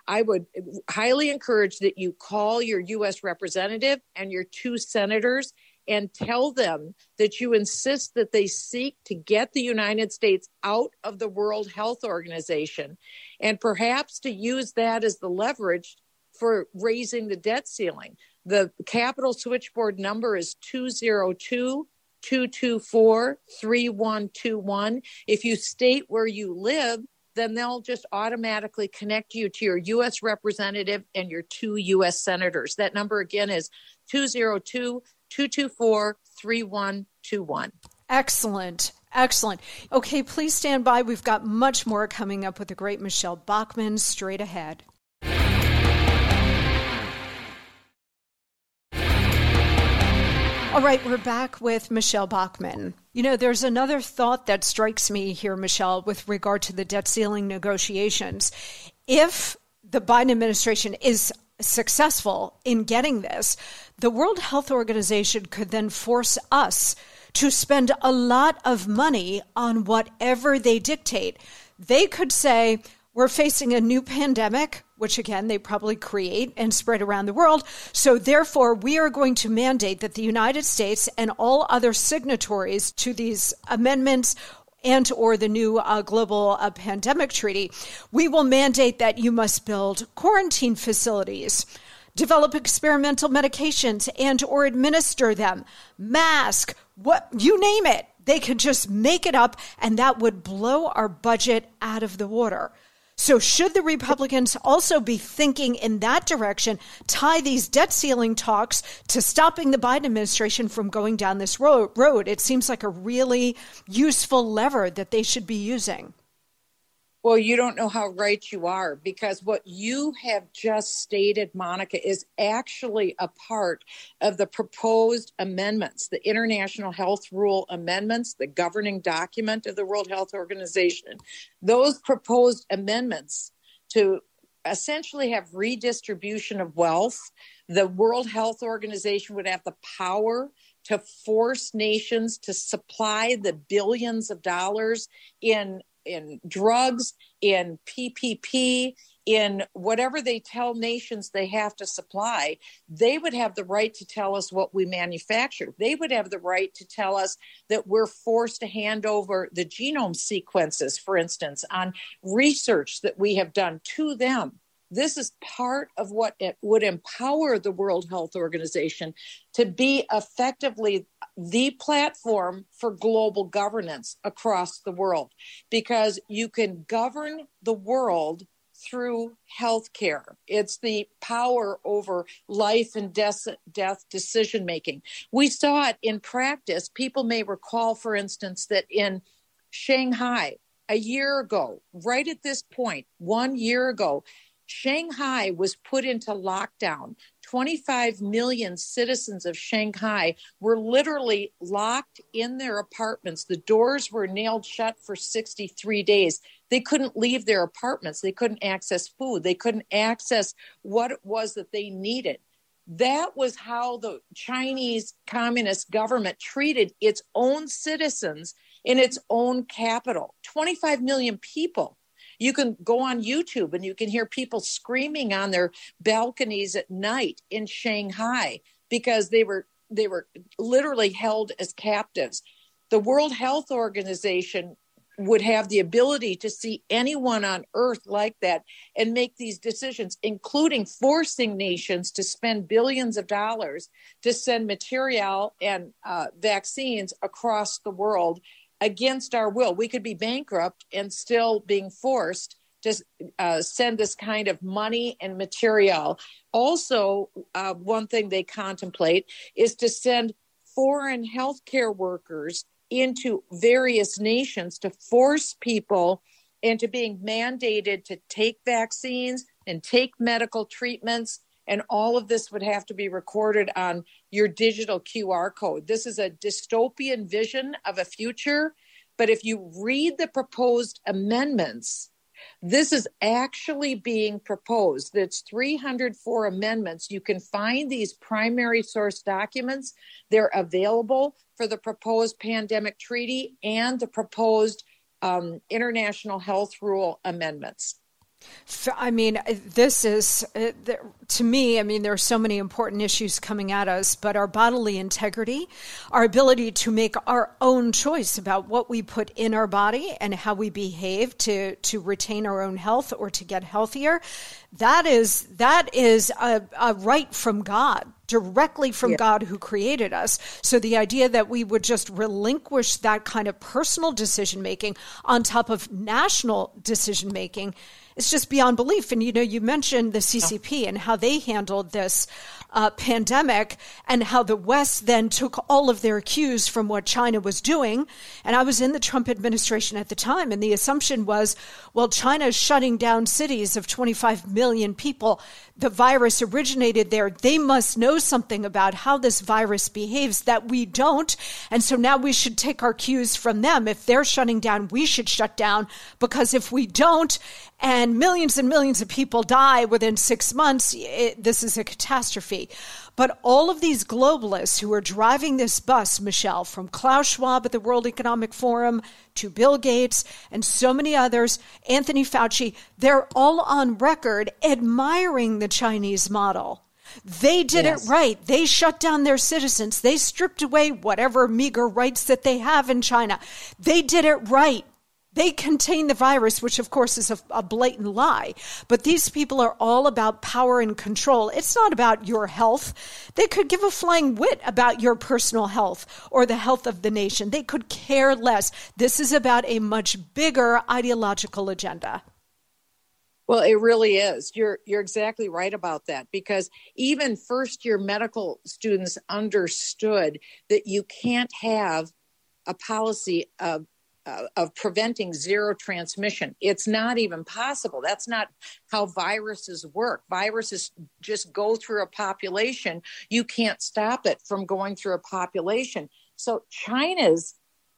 [0.08, 0.46] I would
[0.90, 3.24] highly encourage that you call your U.S.
[3.24, 5.54] representative and your two senators
[5.88, 10.92] and tell them that you insist that they seek to get the United States out
[11.04, 12.98] of the World Health Organization
[13.40, 15.98] and perhaps to use that as the leverage
[16.38, 18.18] for raising the debt ceiling.
[18.46, 21.88] The Capitol switchboard number is 202
[22.22, 25.02] 224 3121.
[25.28, 27.02] If you state where you live,
[27.36, 30.24] then they'll just automatically connect you to your U.S.
[30.24, 32.24] representative and your two U.S.
[32.24, 32.76] senators.
[32.76, 33.70] That number again is
[34.10, 37.72] 202 224 3121.
[38.10, 38.92] Excellent.
[39.14, 39.62] Excellent.
[39.92, 41.02] Okay, please stand by.
[41.02, 44.84] We've got much more coming up with the great Michele Bachmann straight ahead.
[50.76, 52.96] All right, we're back with Michele Bachmann.
[53.14, 57.08] You know, there's another thought that strikes me here, Michele, with regard to the debt
[57.08, 58.52] ceiling negotiations.
[59.08, 59.56] If
[59.90, 63.58] the Biden administration is successful in getting this,
[64.00, 66.96] the World Health Organization could then force us
[67.34, 71.38] to spend a lot of money on whatever they dictate.
[71.78, 72.82] They could say,
[73.14, 77.64] we're facing a new pandemic, which again, they probably create and spread around the world.
[77.94, 82.92] So therefore, we are going to mandate that the United States and all other signatories
[82.94, 84.36] to these amendments
[84.86, 87.72] and or the new uh, global uh, pandemic treaty,
[88.12, 91.66] we will mandate that you must build quarantine facilities
[92.16, 95.66] develop experimental medications and or administer them.
[95.98, 98.08] Mask what you name it.
[98.24, 102.28] They could just make it up and that would blow our budget out of the
[102.28, 102.72] water
[103.18, 108.84] so, should the Republicans also be thinking in that direction, tie these debt ceiling talks
[109.08, 112.28] to stopping the Biden administration from going down this road?
[112.28, 113.56] It seems like a really
[113.88, 116.14] useful lever that they should be using.
[117.26, 122.08] Well, you don't know how right you are because what you have just stated, Monica,
[122.08, 123.84] is actually a part
[124.22, 130.08] of the proposed amendments, the International Health Rule amendments, the governing document of the World
[130.08, 131.18] Health Organization.
[131.64, 133.52] Those proposed amendments
[133.94, 134.20] to
[134.64, 137.32] essentially have redistribution of wealth.
[137.68, 140.52] The World Health Organization would have the power
[140.84, 145.10] to force nations to supply the billions of dollars
[145.42, 148.94] in in drugs, in PPP,
[149.26, 154.06] in whatever they tell nations they have to supply, they would have the right to
[154.06, 155.74] tell us what we manufacture.
[155.80, 157.38] They would have the right to tell us
[157.70, 163.36] that we're forced to hand over the genome sequences, for instance, on research that we
[163.36, 164.60] have done to them.
[164.92, 169.14] This is part of what would empower the World Health Organization
[169.54, 171.08] to be effectively
[171.38, 175.32] the platform for global governance across the world
[175.70, 178.44] because you can govern the world
[178.76, 180.24] through healthcare.
[180.48, 185.02] It's the power over life and death, death decision making.
[185.32, 186.90] We saw it in practice.
[186.94, 189.22] People may recall, for instance, that in
[189.72, 190.58] Shanghai,
[190.88, 194.24] a year ago, right at this point, one year ago,
[194.66, 197.16] Shanghai was put into lockdown.
[197.44, 203.46] 25 million citizens of Shanghai were literally locked in their apartments.
[203.46, 206.42] The doors were nailed shut for 63 days.
[206.70, 208.22] They couldn't leave their apartments.
[208.22, 209.44] They couldn't access food.
[209.44, 212.40] They couldn't access what it was that they needed.
[212.88, 218.54] That was how the Chinese Communist government treated its own citizens
[218.84, 221.98] in its own capital 25 million people
[222.40, 226.90] you can go on YouTube and you can hear people screaming on their balconies at
[226.90, 230.28] night in Shanghai because they were they were
[230.58, 232.42] literally held as captives.
[232.90, 234.78] The World Health Organization
[235.18, 238.64] would have the ability to see anyone on earth like that
[238.98, 243.90] and make these decisions, including forcing nations to spend billions of dollars
[244.24, 248.40] to send material and uh, vaccines across the world
[248.82, 249.74] against our will.
[249.74, 252.96] We could be bankrupt and still being forced to
[253.40, 256.20] uh, send this kind of money and material.
[256.52, 260.34] Also, uh, one thing they contemplate is to send
[260.76, 266.22] foreign healthcare workers into various nations to force people
[266.62, 272.64] into being mandated to take vaccines and take medical treatments and all of this would
[272.64, 275.88] have to be recorded on your digital QR code.
[275.88, 278.76] This is a dystopian vision of a future.
[279.18, 282.10] But if you read the proposed amendments,
[282.62, 285.16] this is actually being proposed.
[285.16, 287.10] It's 304 amendments.
[287.10, 289.94] You can find these primary source documents.
[290.32, 294.84] They're available for the proposed pandemic treaty and the proposed
[295.22, 298.00] um, international health rule amendments.
[298.96, 300.72] I mean, this is, uh,
[301.28, 304.48] to me, I mean, there are so many important issues coming at us, but our
[304.48, 305.68] bodily integrity,
[306.12, 310.34] our ability to make our own choice about what we put in our body and
[310.34, 314.20] how we behave to, to retain our own health or to get healthier,
[314.74, 319.18] that is, that is a, a right from God directly from yeah.
[319.18, 320.40] God who created us.
[320.64, 325.44] So the idea that we would just relinquish that kind of personal decision making on
[325.44, 327.76] top of national decision making
[328.16, 329.12] it's just beyond belief.
[329.12, 332.28] And you know, you mentioned the CCP and how they handled this
[332.72, 337.40] uh, pandemic and how the West then took all of their cues from what China
[337.40, 338.06] was doing.
[338.44, 341.56] And I was in the Trump administration at the time, and the assumption was,
[341.94, 345.42] well, China is shutting down cities of 25 million people.
[345.78, 347.30] The virus originated there.
[347.30, 351.36] They must know something about how this virus behaves that we don't.
[351.72, 353.88] And so now we should take our cues from them.
[353.88, 355.88] If they're shutting down, we should shut down
[356.20, 357.40] because if we don't,
[357.80, 362.70] and millions and millions of people die within six months, it, this is a catastrophe.
[363.16, 367.72] But all of these globalists who are driving this bus, Michele, from Klaus Schwab at
[367.72, 369.02] the World Economic Forum
[369.36, 375.68] to Bill Gates and so many others, Anthony Fauci, they're all on record admiring the
[375.68, 376.82] Chinese model.
[377.24, 378.06] They did yes.
[378.06, 378.46] it right.
[378.46, 380.02] They shut down their citizens.
[380.02, 383.40] They stripped away whatever meager rights that they have in China.
[383.80, 384.86] They did it right.
[385.36, 388.54] They contain the virus, which of course is a, a, blatant lie.
[388.88, 391.50] But these people are all about power and control.
[391.50, 393.32] It's not about your health.
[393.36, 397.12] They could give a flying wit about your personal health or the health of the
[397.12, 397.50] nation.
[397.50, 398.72] They could care less.
[398.98, 402.24] This is about a much bigger ideological agenda.
[403.48, 404.52] Well, it really is.
[404.56, 411.04] You're you're exactly right about that because even first year medical students understood that you
[411.04, 412.12] can't have
[412.66, 413.86] a policy of
[414.26, 416.56] uh, of preventing zero transmission.
[416.62, 418.02] It's not even possible.
[418.04, 418.50] That's not
[418.92, 420.24] how viruses work.
[420.30, 423.02] Viruses just go through a population.
[423.30, 426.10] You can't stop it from going through a population.
[426.38, 427.56] So China's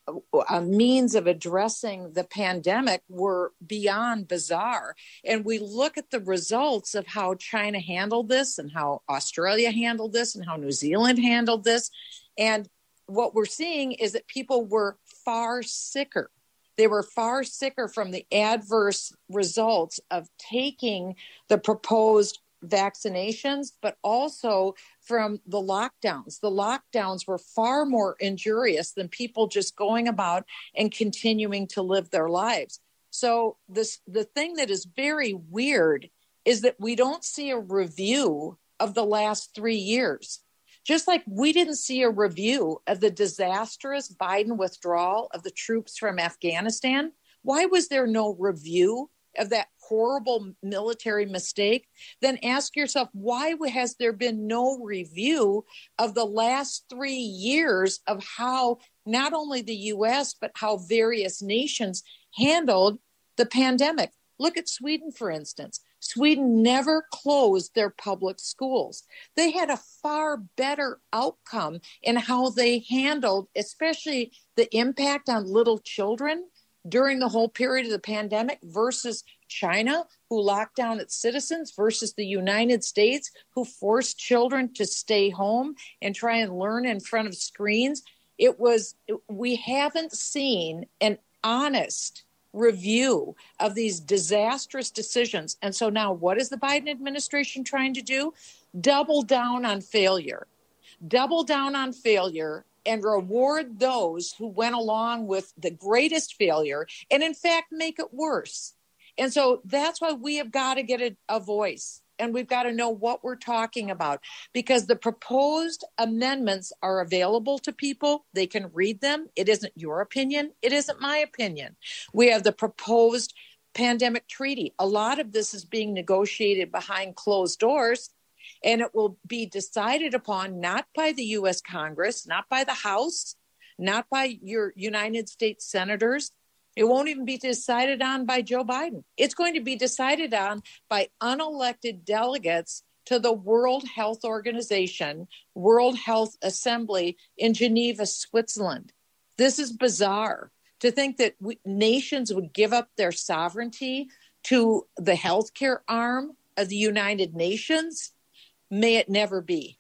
[0.08, 4.96] uh, means of addressing the pandemic were beyond bizarre.
[5.26, 10.14] And we look at the results of how China handled this and how Australia handled
[10.14, 11.90] this and how New Zealand handled this.
[12.38, 12.70] And
[13.08, 14.98] what we're seeing is that people were
[15.28, 16.32] far sicker.
[16.78, 21.16] They were far sicker from the adverse results of taking
[21.50, 26.40] the proposed vaccinations, but also from the lockdowns.
[26.40, 32.10] The lockdowns were far more injurious than people just going about and continuing to live
[32.10, 32.80] their lives.
[33.10, 36.10] So this the thing that is very weird
[36.46, 40.40] is that we don't see a review of the last 3 years.
[40.88, 45.98] Just like we didn't see a review of the disastrous Biden withdrawal of the troops
[45.98, 47.12] from Afghanistan,
[47.42, 51.88] why was there no review of that horrible military mistake?
[52.22, 55.66] Then ask yourself, why has there been no review
[56.00, 62.02] of the last three years of how not only the US, but how various nations
[62.36, 63.00] handled
[63.36, 64.12] the pandemic?
[64.40, 65.82] Look at Sweden, for instance.
[66.00, 69.04] Sweden never closed their public schools.
[69.36, 75.80] They had a far better outcome in how they handled, especially the impact on little
[75.80, 76.46] children
[76.88, 82.14] during the whole period of the pandemic versus China, who locked down its citizens, versus
[82.14, 87.28] the United States, who forced children to stay home and try and learn in front
[87.28, 88.04] of screens.
[88.38, 88.96] It was,
[89.28, 92.24] we haven't seen an honest
[92.58, 95.58] review of these disastrous decisions.
[95.62, 98.34] And so now, what is the Biden administration trying to do?
[98.80, 100.48] Double down on failure.
[101.08, 107.22] Double down on failure and reward those who went along with the greatest failure and,
[107.22, 108.74] in fact, make it worse.
[109.18, 112.64] And so that's why we have got to get a, a voice and we've got
[112.64, 114.22] to know what we're talking about
[114.54, 118.26] because the proposed amendments are available to people.
[118.34, 119.28] They can read them.
[119.36, 121.76] It isn't your opinion, it isn't my opinion.
[122.14, 123.34] We have the proposed
[123.74, 124.74] pandemic treaty.
[124.80, 128.10] A lot of this is being negotiated behind closed doors.
[128.64, 133.36] And it will be decided upon not by the US Congress, not by the House,
[133.78, 136.32] not by your United States senators,
[136.78, 139.04] it won't even be decided on by Joe Biden.
[139.18, 145.98] It's going to be decided on by unelected delegates to the World Health Organization, World
[145.98, 148.94] Health Assembly in Geneva, Switzerland.
[149.40, 150.52] This is bizarre
[150.82, 154.10] to think that we, nations would give up their sovereignty
[154.44, 158.12] to the healthcare arm of the United Nations.
[158.70, 159.80] May it never be.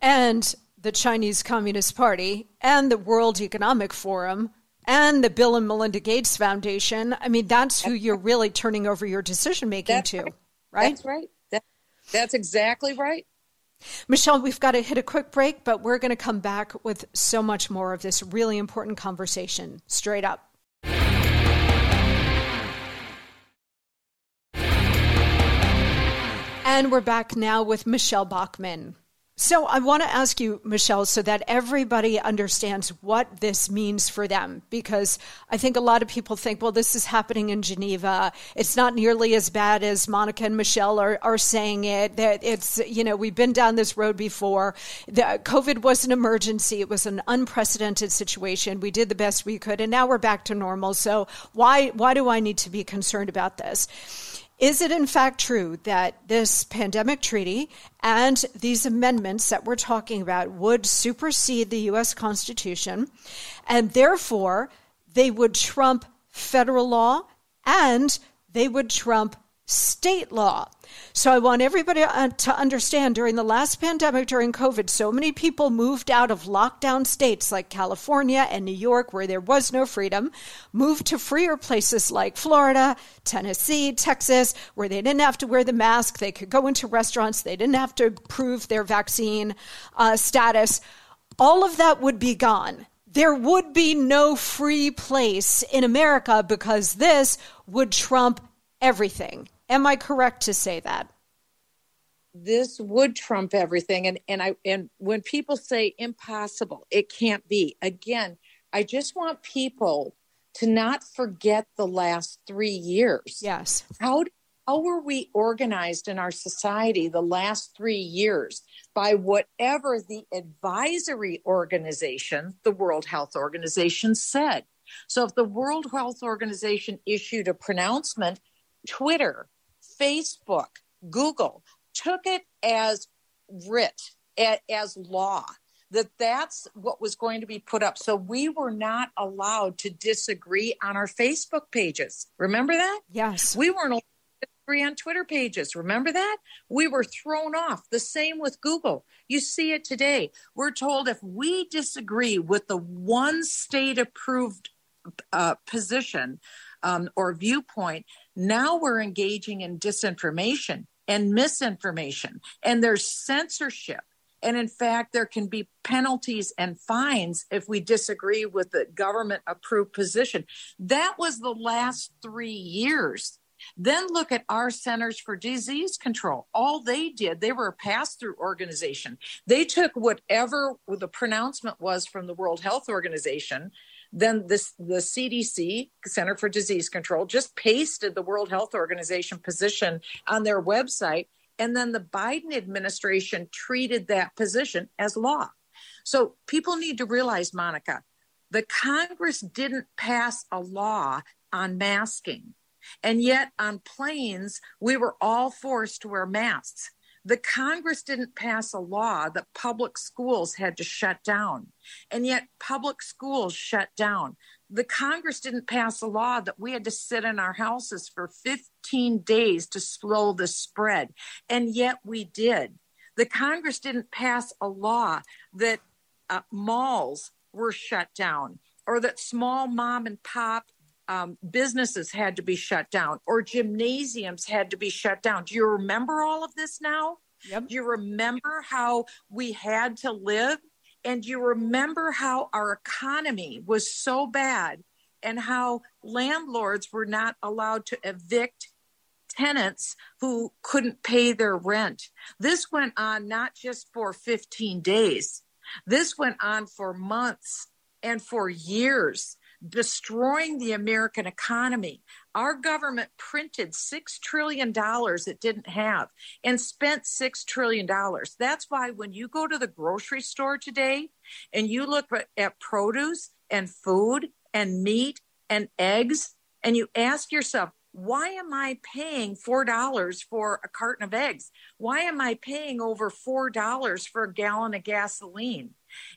[0.00, 4.50] And the Chinese Communist Party and the World Economic Forum
[4.88, 7.14] and the Bill and Melinda Gates Foundation.
[7.20, 10.32] I mean, that's who you're really turning over your decision making to, right.
[10.72, 10.88] right?
[10.88, 11.28] That's right.
[11.50, 11.62] That,
[12.10, 13.26] that's exactly right.
[14.08, 17.04] Michele, we've got to hit a quick break, but we're going to come back with
[17.12, 20.44] so much more of this really important conversation straight up.
[26.64, 28.96] And we're back now with Michele Bachmann
[29.40, 34.26] So I want to ask you, Michele, so that everybody understands what this means for
[34.26, 38.32] them, because I think a lot of people think, well, this is happening in Geneva.
[38.56, 42.16] It's not nearly as bad as Monica and Michele are, are saying it.
[42.16, 44.74] That it's, you know, we've been down this road before.
[45.06, 46.80] The, COVID was an emergency.
[46.80, 48.80] It was an unprecedented situation.
[48.80, 50.94] We did the best we could, and now we're back to normal.
[50.94, 53.86] So why, why do I need to be concerned about this?
[54.58, 60.20] Is it in fact true that this pandemic treaty and these amendments that we're talking
[60.20, 62.12] about would supersede the U.S.
[62.12, 63.08] Constitution
[63.68, 64.70] and therefore
[65.12, 67.22] they would trump federal law
[67.64, 68.18] and
[68.52, 69.36] they would trump
[69.68, 70.66] state law?
[71.12, 75.32] So I want everybody uh, to understand during the last pandemic, during COVID, so many
[75.32, 79.84] people moved out of lockdown states like California and New York, where there was no
[79.84, 80.32] freedom,
[80.72, 85.72] moved to freer places like Florida, Tennessee, Texas, where they didn't have to wear the
[85.72, 86.18] mask.
[86.18, 87.42] They could go into restaurants.
[87.42, 89.54] They didn't have to prove their vaccine
[89.96, 90.80] uh, status.
[91.38, 96.92] All of that would be gone there would be no free place in America because
[96.92, 98.38] this would trump
[98.80, 99.48] everything.
[99.68, 101.08] Am I correct to say that?
[102.34, 104.06] This would trump everything.
[104.06, 107.76] And, and I and when people say impossible, it can't be.
[107.82, 108.38] Again,
[108.72, 110.14] I just want people
[110.54, 113.40] to not forget the last three years.
[113.42, 113.84] Yes.
[114.00, 114.24] How
[114.66, 118.62] how were we organized in our society the last three years
[118.94, 124.64] by whatever the advisory organization, the World Health Organization, said?
[125.06, 128.40] So if the World Health Organization issued a pronouncement,
[128.86, 129.48] Twitter,
[130.00, 130.68] Facebook,
[131.10, 131.62] Google
[131.94, 133.08] took it as
[133.66, 134.00] writ,
[134.70, 135.44] as law,
[135.90, 137.98] that that's what was going to be put up.
[137.98, 142.26] So we were not allowed to disagree on our Facebook pages.
[142.38, 143.00] Remember that?
[143.10, 143.56] Yes.
[143.56, 144.02] We weren't allowed
[144.42, 145.74] to disagree on Twitter pages.
[145.74, 146.36] Remember that?
[146.68, 147.88] We were thrown off.
[147.90, 149.06] The same with Google.
[149.28, 150.30] You see it today.
[150.54, 154.68] We're told if we disagree with the one state approved
[155.32, 156.38] uh, position
[156.82, 158.06] um, or viewpoint,
[158.38, 164.00] now we're engaging in disinformation and misinformation, and there's censorship.
[164.42, 169.42] And in fact, there can be penalties and fines if we disagree with the government
[169.48, 170.44] approved position.
[170.78, 173.40] That was the last three years.
[173.76, 176.46] Then look at our Centers for Disease Control.
[176.54, 179.18] All they did, they were a pass through organization.
[179.48, 183.72] They took whatever the pronouncement was from the World Health Organization
[184.12, 190.00] then this the CDC, Center for Disease Control, just pasted the World Health Organization position
[190.26, 191.28] on their website.
[191.58, 195.50] And then the Biden administration treated that position as law.
[196.04, 198.02] So people need to realize, Monica,
[198.50, 201.20] the Congress didn't pass a law
[201.52, 202.54] on masking.
[203.02, 206.90] And yet on planes, we were all forced to wear masks.
[207.28, 211.66] The Congress didn't pass a law that public schools had to shut down,
[212.10, 214.38] and yet public schools shut down.
[214.70, 218.28] The Congress didn't pass a law that we had to sit in our houses for
[218.28, 221.10] 15 days to slow the spread,
[221.50, 222.78] and yet we did.
[223.18, 225.20] The Congress didn't pass a law
[225.52, 225.80] that
[226.30, 230.64] uh, malls were shut down or that small mom and pop
[231.08, 235.44] um, businesses had to be shut down or gymnasiums had to be shut down.
[235.44, 237.18] Do you remember all of this now?
[237.48, 237.68] Yep.
[237.68, 240.58] Do you remember how we had to live?
[241.04, 244.82] And you remember how our economy was so bad
[245.22, 248.68] and how landlords were not allowed to evict
[249.28, 252.10] tenants who couldn't pay their rent.
[252.38, 255.42] This went on not just for 15 days,
[255.86, 257.68] this went on for months
[258.02, 259.36] and for years
[259.66, 262.02] destroying the American economy.
[262.34, 266.08] Our government printed $6 trillion it didn't have
[266.44, 267.86] and spent $6 trillion.
[268.38, 271.08] That's why when you go to the grocery store today
[271.52, 272.06] and you look
[272.36, 278.78] at produce and food and meat and eggs, and you ask yourself, why am I
[278.94, 281.50] paying $4 for a carton of eggs?
[281.78, 285.70] Why am I paying over $4 for a gallon of gasoline?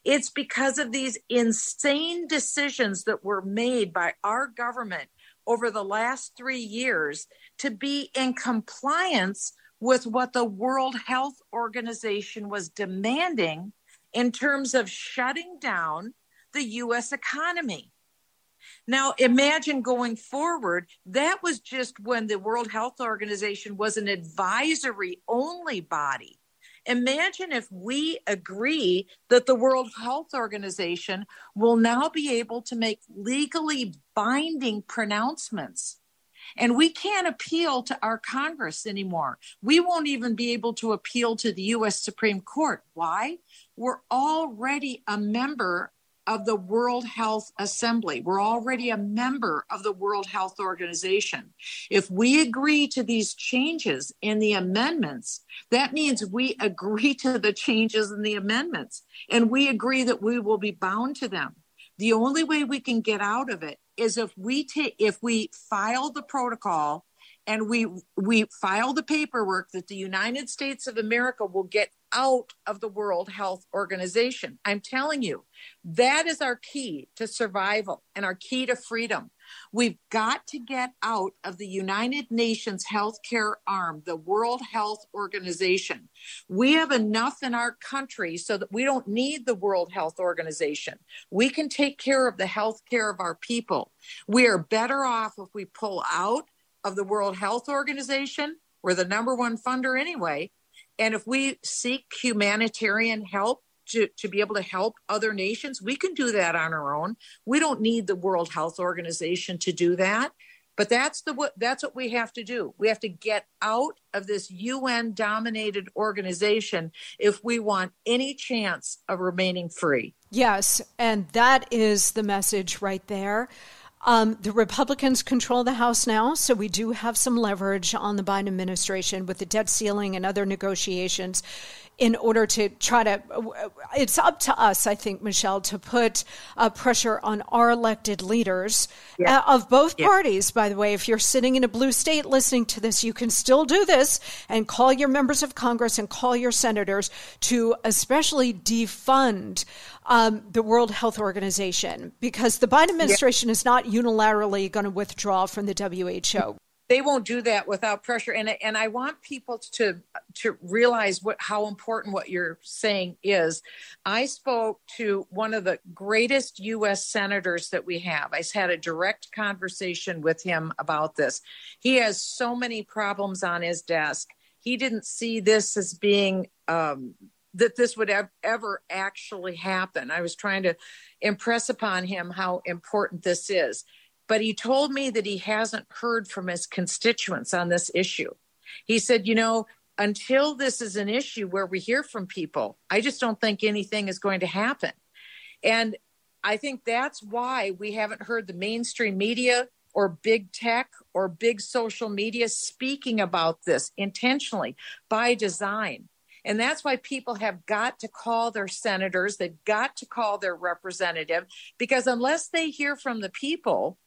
[0.04, 5.10] It's because of these insane decisions that were made by our government
[5.48, 7.28] over the last three years
[7.60, 13.74] to be in compliance with what the World Health Organization was demanding
[14.14, 16.14] in terms of shutting down
[16.54, 17.92] the US economy.
[18.88, 25.22] Now, imagine going forward, that was just when the World Health Organization was an advisory
[25.28, 26.40] only body.
[26.86, 31.26] Imagine if we agree that the World Health Organization
[31.56, 35.98] will now be able to make legally binding pronouncements.
[36.58, 39.38] And we can't appeal to our Congress anymore.
[39.62, 42.02] We won't even be able to appeal to the U.S.
[42.02, 42.84] Supreme Court.
[42.94, 43.38] Why?
[43.76, 45.92] We're already a member
[46.28, 48.22] of the World Health Assembly.
[48.22, 51.54] We're already a member of the World Health Organization.
[51.90, 55.42] If we agree to these changes in the amendments,
[55.72, 60.40] that means we agree to the changes in the amendments and we agree that we
[60.40, 61.56] will be bound to them.
[61.98, 65.52] The only way we can get out of it is if we take if we
[65.70, 67.06] file the protocol
[67.46, 72.53] and we we file the paperwork that the United States of America will get out
[72.68, 74.59] of the World Health Organization.
[74.66, 75.43] I'm telling you,
[75.84, 79.32] that is our key to survival and our key to freedom.
[79.72, 86.09] We've got to get out of the United Nations healthcare arm, the World Health Organization.
[86.47, 90.99] We have enough in our country so that we don't need the World Health Organization.
[91.30, 93.91] We can take care of the health care of our people.
[94.28, 96.45] We are better off if we pull out
[96.84, 98.57] of the World Health Organization.
[98.84, 100.51] We're the number one funder anyway.
[101.02, 105.95] And if we seek humanitarian help to, to be able to help other nations, we
[105.95, 107.16] can do that on our own.
[107.43, 110.32] We don't need the World Health Organization to do that.
[110.78, 112.74] But that's the what that's what we have to do.
[112.78, 118.99] We have to get out of this UN dominated organization if we want any chance
[119.10, 120.16] of remaining free.
[120.30, 123.49] Yes, and that is the message right there.
[124.04, 128.24] Um, the Republicans control the House now, so we do have some leverage on the
[128.24, 131.43] Biden administration with the debt ceiling and other negotiations
[131.98, 133.22] in order to try to.
[133.96, 136.24] It's up to us, I think, Michele, to put
[136.58, 138.88] uh, pressure on our elected leaders
[139.20, 139.39] yeah.
[139.39, 140.08] uh, of both yeah.
[140.08, 140.52] parties.
[140.52, 143.30] By the way, if you're sitting in a blue state listening to this, you can
[143.30, 144.20] still do this
[144.50, 147.12] and call your members of Congress and call your senators
[147.42, 149.66] to especially defund
[150.06, 153.54] um, the World Health Organization because the Biden administration yeah.
[153.54, 156.58] is not unilaterally going to withdraw from the WHO
[156.92, 158.34] they won't do that without pressure.
[158.34, 160.02] And and I want people to
[160.34, 163.62] to realize what how important what you're saying is.
[164.06, 168.34] I spoke to one of the greatest US senators that we have.
[168.34, 171.39] I had a direct conversation with him about this.
[171.80, 174.28] He has so many problems on his desk.
[174.60, 177.14] He didn't see this as being um,
[177.54, 178.12] that this would
[178.44, 180.12] ever actually happen.
[180.12, 180.76] I was trying to
[181.22, 183.86] impress upon him how important this is
[184.32, 188.32] but he told me that he hasn't heard from his constituents on this issue.
[188.86, 189.68] He said, you know,
[189.98, 194.08] until this is an issue where we hear from people, I just don't think anything
[194.08, 194.94] is going to happen.
[195.64, 195.98] And
[196.46, 201.60] I think that's why we haven't heard the mainstream media or big tech or big
[201.60, 204.78] social media speaking about this intentionally
[205.10, 206.08] by design.
[206.46, 210.56] And that's why people have got to call their senators, they've got to call their
[210.56, 213.98] representative, because unless they hear from the people,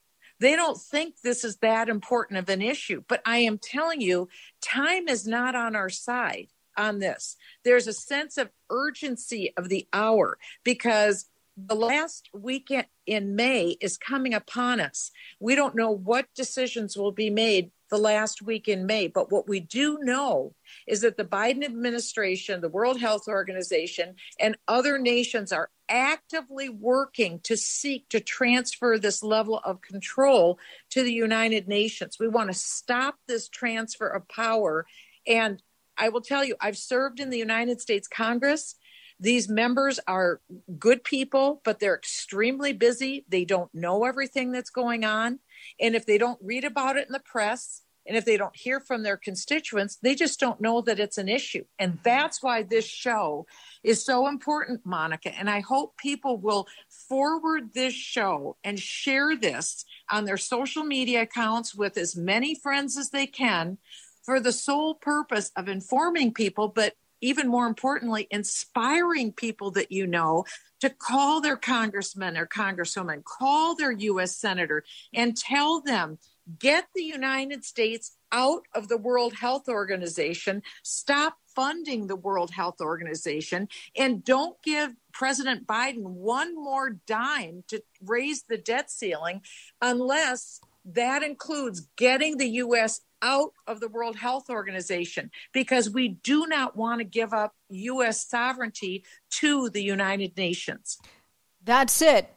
[0.40, 3.02] they don't think this is that important of an issue.
[3.08, 4.28] But I am telling you,
[4.60, 7.36] time is not on our side on this.
[7.64, 11.26] There's a sense of urgency of the hour because
[11.56, 15.12] the last weekend in May is coming upon us.
[15.38, 19.06] We don't know what decisions will be made the last week in May.
[19.06, 20.54] But what we do know
[20.88, 27.40] is that the Biden administration, the World Health Organization, and other nations are actively working
[27.44, 30.58] to seek to transfer this level of control
[30.90, 32.18] to the United Nations.
[32.18, 34.86] We want to stop this transfer of power.
[35.26, 35.62] And
[35.96, 38.76] I will tell you, I've served in the United States Congress.
[39.20, 40.40] These members are
[40.78, 43.24] good people, but they're extremely busy.
[43.28, 45.38] They don't know everything that's going on.
[45.80, 48.80] And if they don't read about it in the press, and if they don't hear
[48.80, 51.64] from their constituents, they just don't know that it's an issue.
[51.78, 52.02] And mm-hmm.
[52.02, 53.46] that's why this show
[53.82, 55.36] is so important, Monica.
[55.36, 56.66] And I hope people will
[57.08, 62.96] forward this show and share this on their social media accounts with as many friends
[62.96, 63.78] as they can
[64.24, 70.06] for the sole purpose of informing people, but even more importantly, inspiring people that you
[70.06, 70.44] know
[70.80, 74.36] to call their congressman or congresswoman, call their U.S.
[74.36, 74.84] senator,
[75.14, 76.18] and tell them
[76.58, 82.80] get the United States out of the World Health Organization, stop funding the World Health
[82.80, 89.42] Organization, and don't give President Biden one more dime to raise the debt ceiling
[89.80, 93.00] unless that includes getting the U.S.
[93.22, 98.28] out of the World Health Organization because we do not want to give up U.S.
[98.28, 100.98] sovereignty to the United Nations.
[101.62, 102.28] That's it.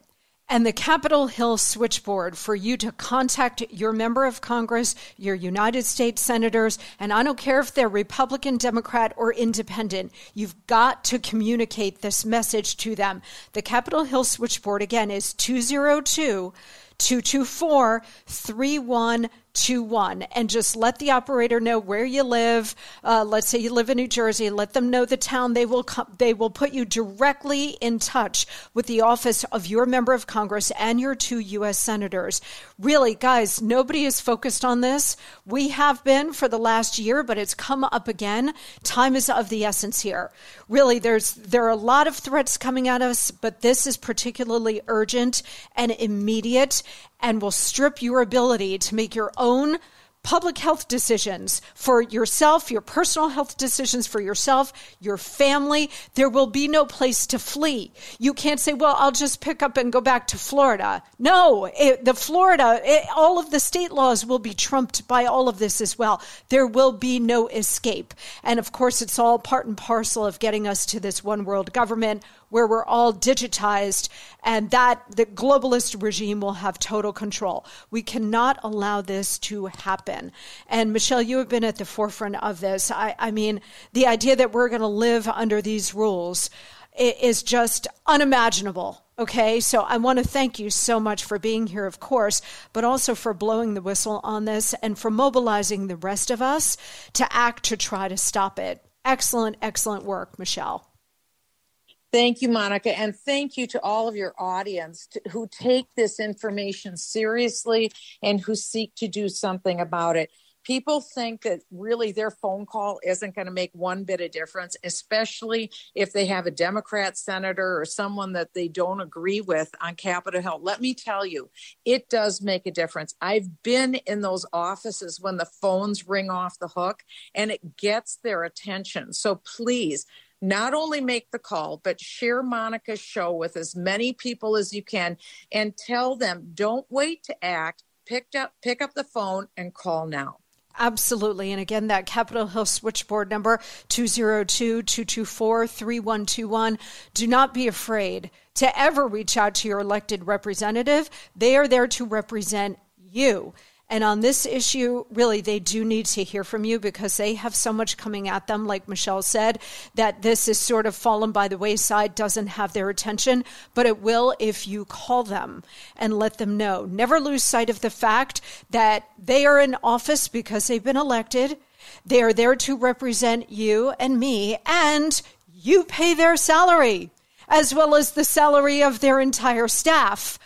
[0.50, 5.84] And the Capitol Hill switchboard for you to contact your member of Congress, your United
[5.84, 11.18] States senators, and I don't care if they're Republican, Democrat, or independent, you've got to
[11.18, 13.20] communicate this message to them.
[13.52, 16.54] The Capitol Hill switchboard, again, is 202-
[16.98, 22.74] 224 3121 and just let the operator know where you live.
[23.04, 25.54] Uh, let's say you live in New Jersey, let them know the town.
[25.54, 29.86] They will come, they will put you directly in touch with the office of your
[29.86, 31.78] member of Congress and your two U.S.
[31.78, 32.40] senators.
[32.78, 35.16] Really, guys, nobody is focused on this.
[35.46, 38.54] We have been for the last year, but it's come up again.
[38.82, 40.32] Time is of the essence here.
[40.68, 44.80] Really, there's there are a lot of threats coming at us, but this is particularly
[44.88, 45.42] urgent
[45.76, 46.82] and immediate
[47.20, 49.78] and will strip your ability to make your own
[50.22, 55.90] public health decisions for yourself, your personal health decisions for yourself, your family.
[56.16, 57.92] There will be no place to flee.
[58.18, 61.02] You can't say, well, I'll just pick up and go back to Florida.
[61.18, 65.48] No, it, the Florida, it, all of the state laws will be trumped by all
[65.48, 66.20] of this as well.
[66.50, 68.12] There will be no escape.
[68.42, 71.72] And of course, it's all part and parcel of getting us to this one world
[71.72, 74.08] government where we're all digitized
[74.42, 77.66] and that the globalist regime will have total control.
[77.90, 80.32] We cannot allow this to happen.
[80.68, 82.90] And Michele, you have been at the forefront of this.
[82.90, 83.60] I, I mean,
[83.92, 86.50] the idea that we're going to live under these rules
[86.98, 89.04] is just unimaginable.
[89.18, 92.40] Okay, so I want to thank you so much for being here, of course,
[92.72, 96.76] but also for blowing the whistle on this and for mobilizing the rest of us
[97.14, 98.84] to act to try to stop it.
[99.04, 100.87] Excellent, excellent work, Michele.
[102.10, 102.98] Thank you, Monica.
[102.98, 107.92] And thank you to all of your audience to, who take this information seriously
[108.22, 110.30] and who seek to do something about it.
[110.64, 114.76] People think that really their phone call isn't going to make one bit of difference,
[114.84, 119.94] especially if they have a Democrat senator or someone that they don't agree with on
[119.94, 120.60] Capitol Hill.
[120.60, 121.50] Let me tell you,
[121.84, 123.14] it does make a difference.
[123.20, 127.02] I've been in those offices when the phones ring off the hook
[127.34, 129.14] and it gets their attention.
[129.14, 130.04] So please,
[130.40, 134.82] not only make the call, but share Monica's show with as many people as you
[134.82, 135.16] can
[135.52, 137.82] and tell them don't wait to act.
[138.06, 140.38] Pick up, pick up the phone and call now.
[140.78, 141.50] Absolutely.
[141.50, 143.58] And again, that Capitol Hill switchboard number
[143.88, 146.78] 202 224 3121.
[147.14, 151.10] Do not be afraid to ever reach out to your elected representative.
[151.34, 153.54] They are there to represent you.
[153.90, 157.54] And on this issue, really, they do need to hear from you because they have
[157.54, 159.60] so much coming at them, like Michele said,
[159.94, 164.02] that this is sort of fallen by the wayside, doesn't have their attention, but it
[164.02, 165.62] will if you call them
[165.96, 166.84] and let them know.
[166.84, 171.56] Never lose sight of the fact that they are in office because they've been elected.
[172.04, 175.20] They are there to represent you and me, and
[175.54, 177.10] you pay their salary
[177.48, 180.38] as well as the salary of their entire staff.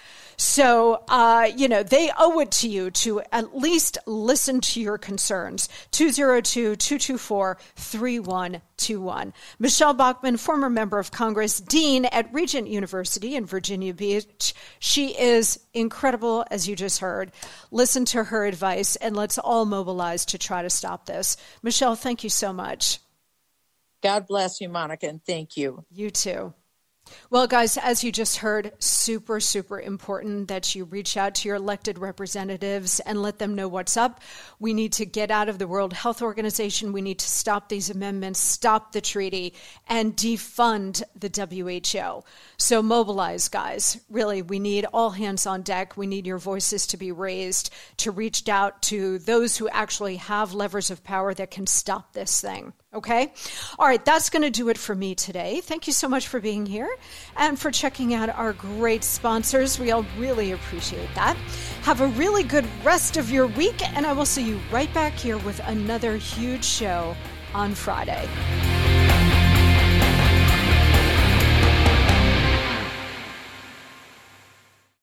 [0.43, 4.99] So, uh, you know, they owe it to you to at least listen to your
[4.99, 5.69] concerns.
[5.93, 9.33] 202 224 3121.
[9.61, 14.53] Michele Bachmann, former member of Congress, Dean at Regent University in Virginia Beach.
[14.81, 17.31] She is incredible, as you just heard.
[17.71, 21.37] Listen to her advice and let's all mobilize to try to stop this.
[21.63, 22.99] Michele, thank you so much.
[24.03, 25.85] God bless you, Monica, and thank you.
[25.93, 26.53] You too.
[27.31, 31.57] Well, guys, as you just heard, super, super important that you reach out to your
[31.57, 34.21] elected representatives and let them know what's up.
[34.59, 36.93] We need to get out of the World Health Organization.
[36.93, 39.55] We need to stop these amendments, stop the treaty,
[39.87, 42.25] and defund the WHO.
[42.57, 43.99] So mobilize, guys.
[44.11, 45.97] Really, we need all hands on deck.
[45.97, 50.55] We need your voices to be raised to reach out to those who actually have
[50.55, 52.73] levers of power that can stop this thing.
[52.95, 53.33] Okay?
[53.79, 55.61] All right, that's going to do it for me today.
[55.63, 56.95] Thank you so much for being here
[57.37, 59.79] and for checking out our great sponsors.
[59.79, 61.37] We all really appreciate that.
[61.83, 65.15] Have a really good rest of your week, and I will see you right back
[65.15, 67.17] here with another huge show
[67.55, 68.29] on Friday.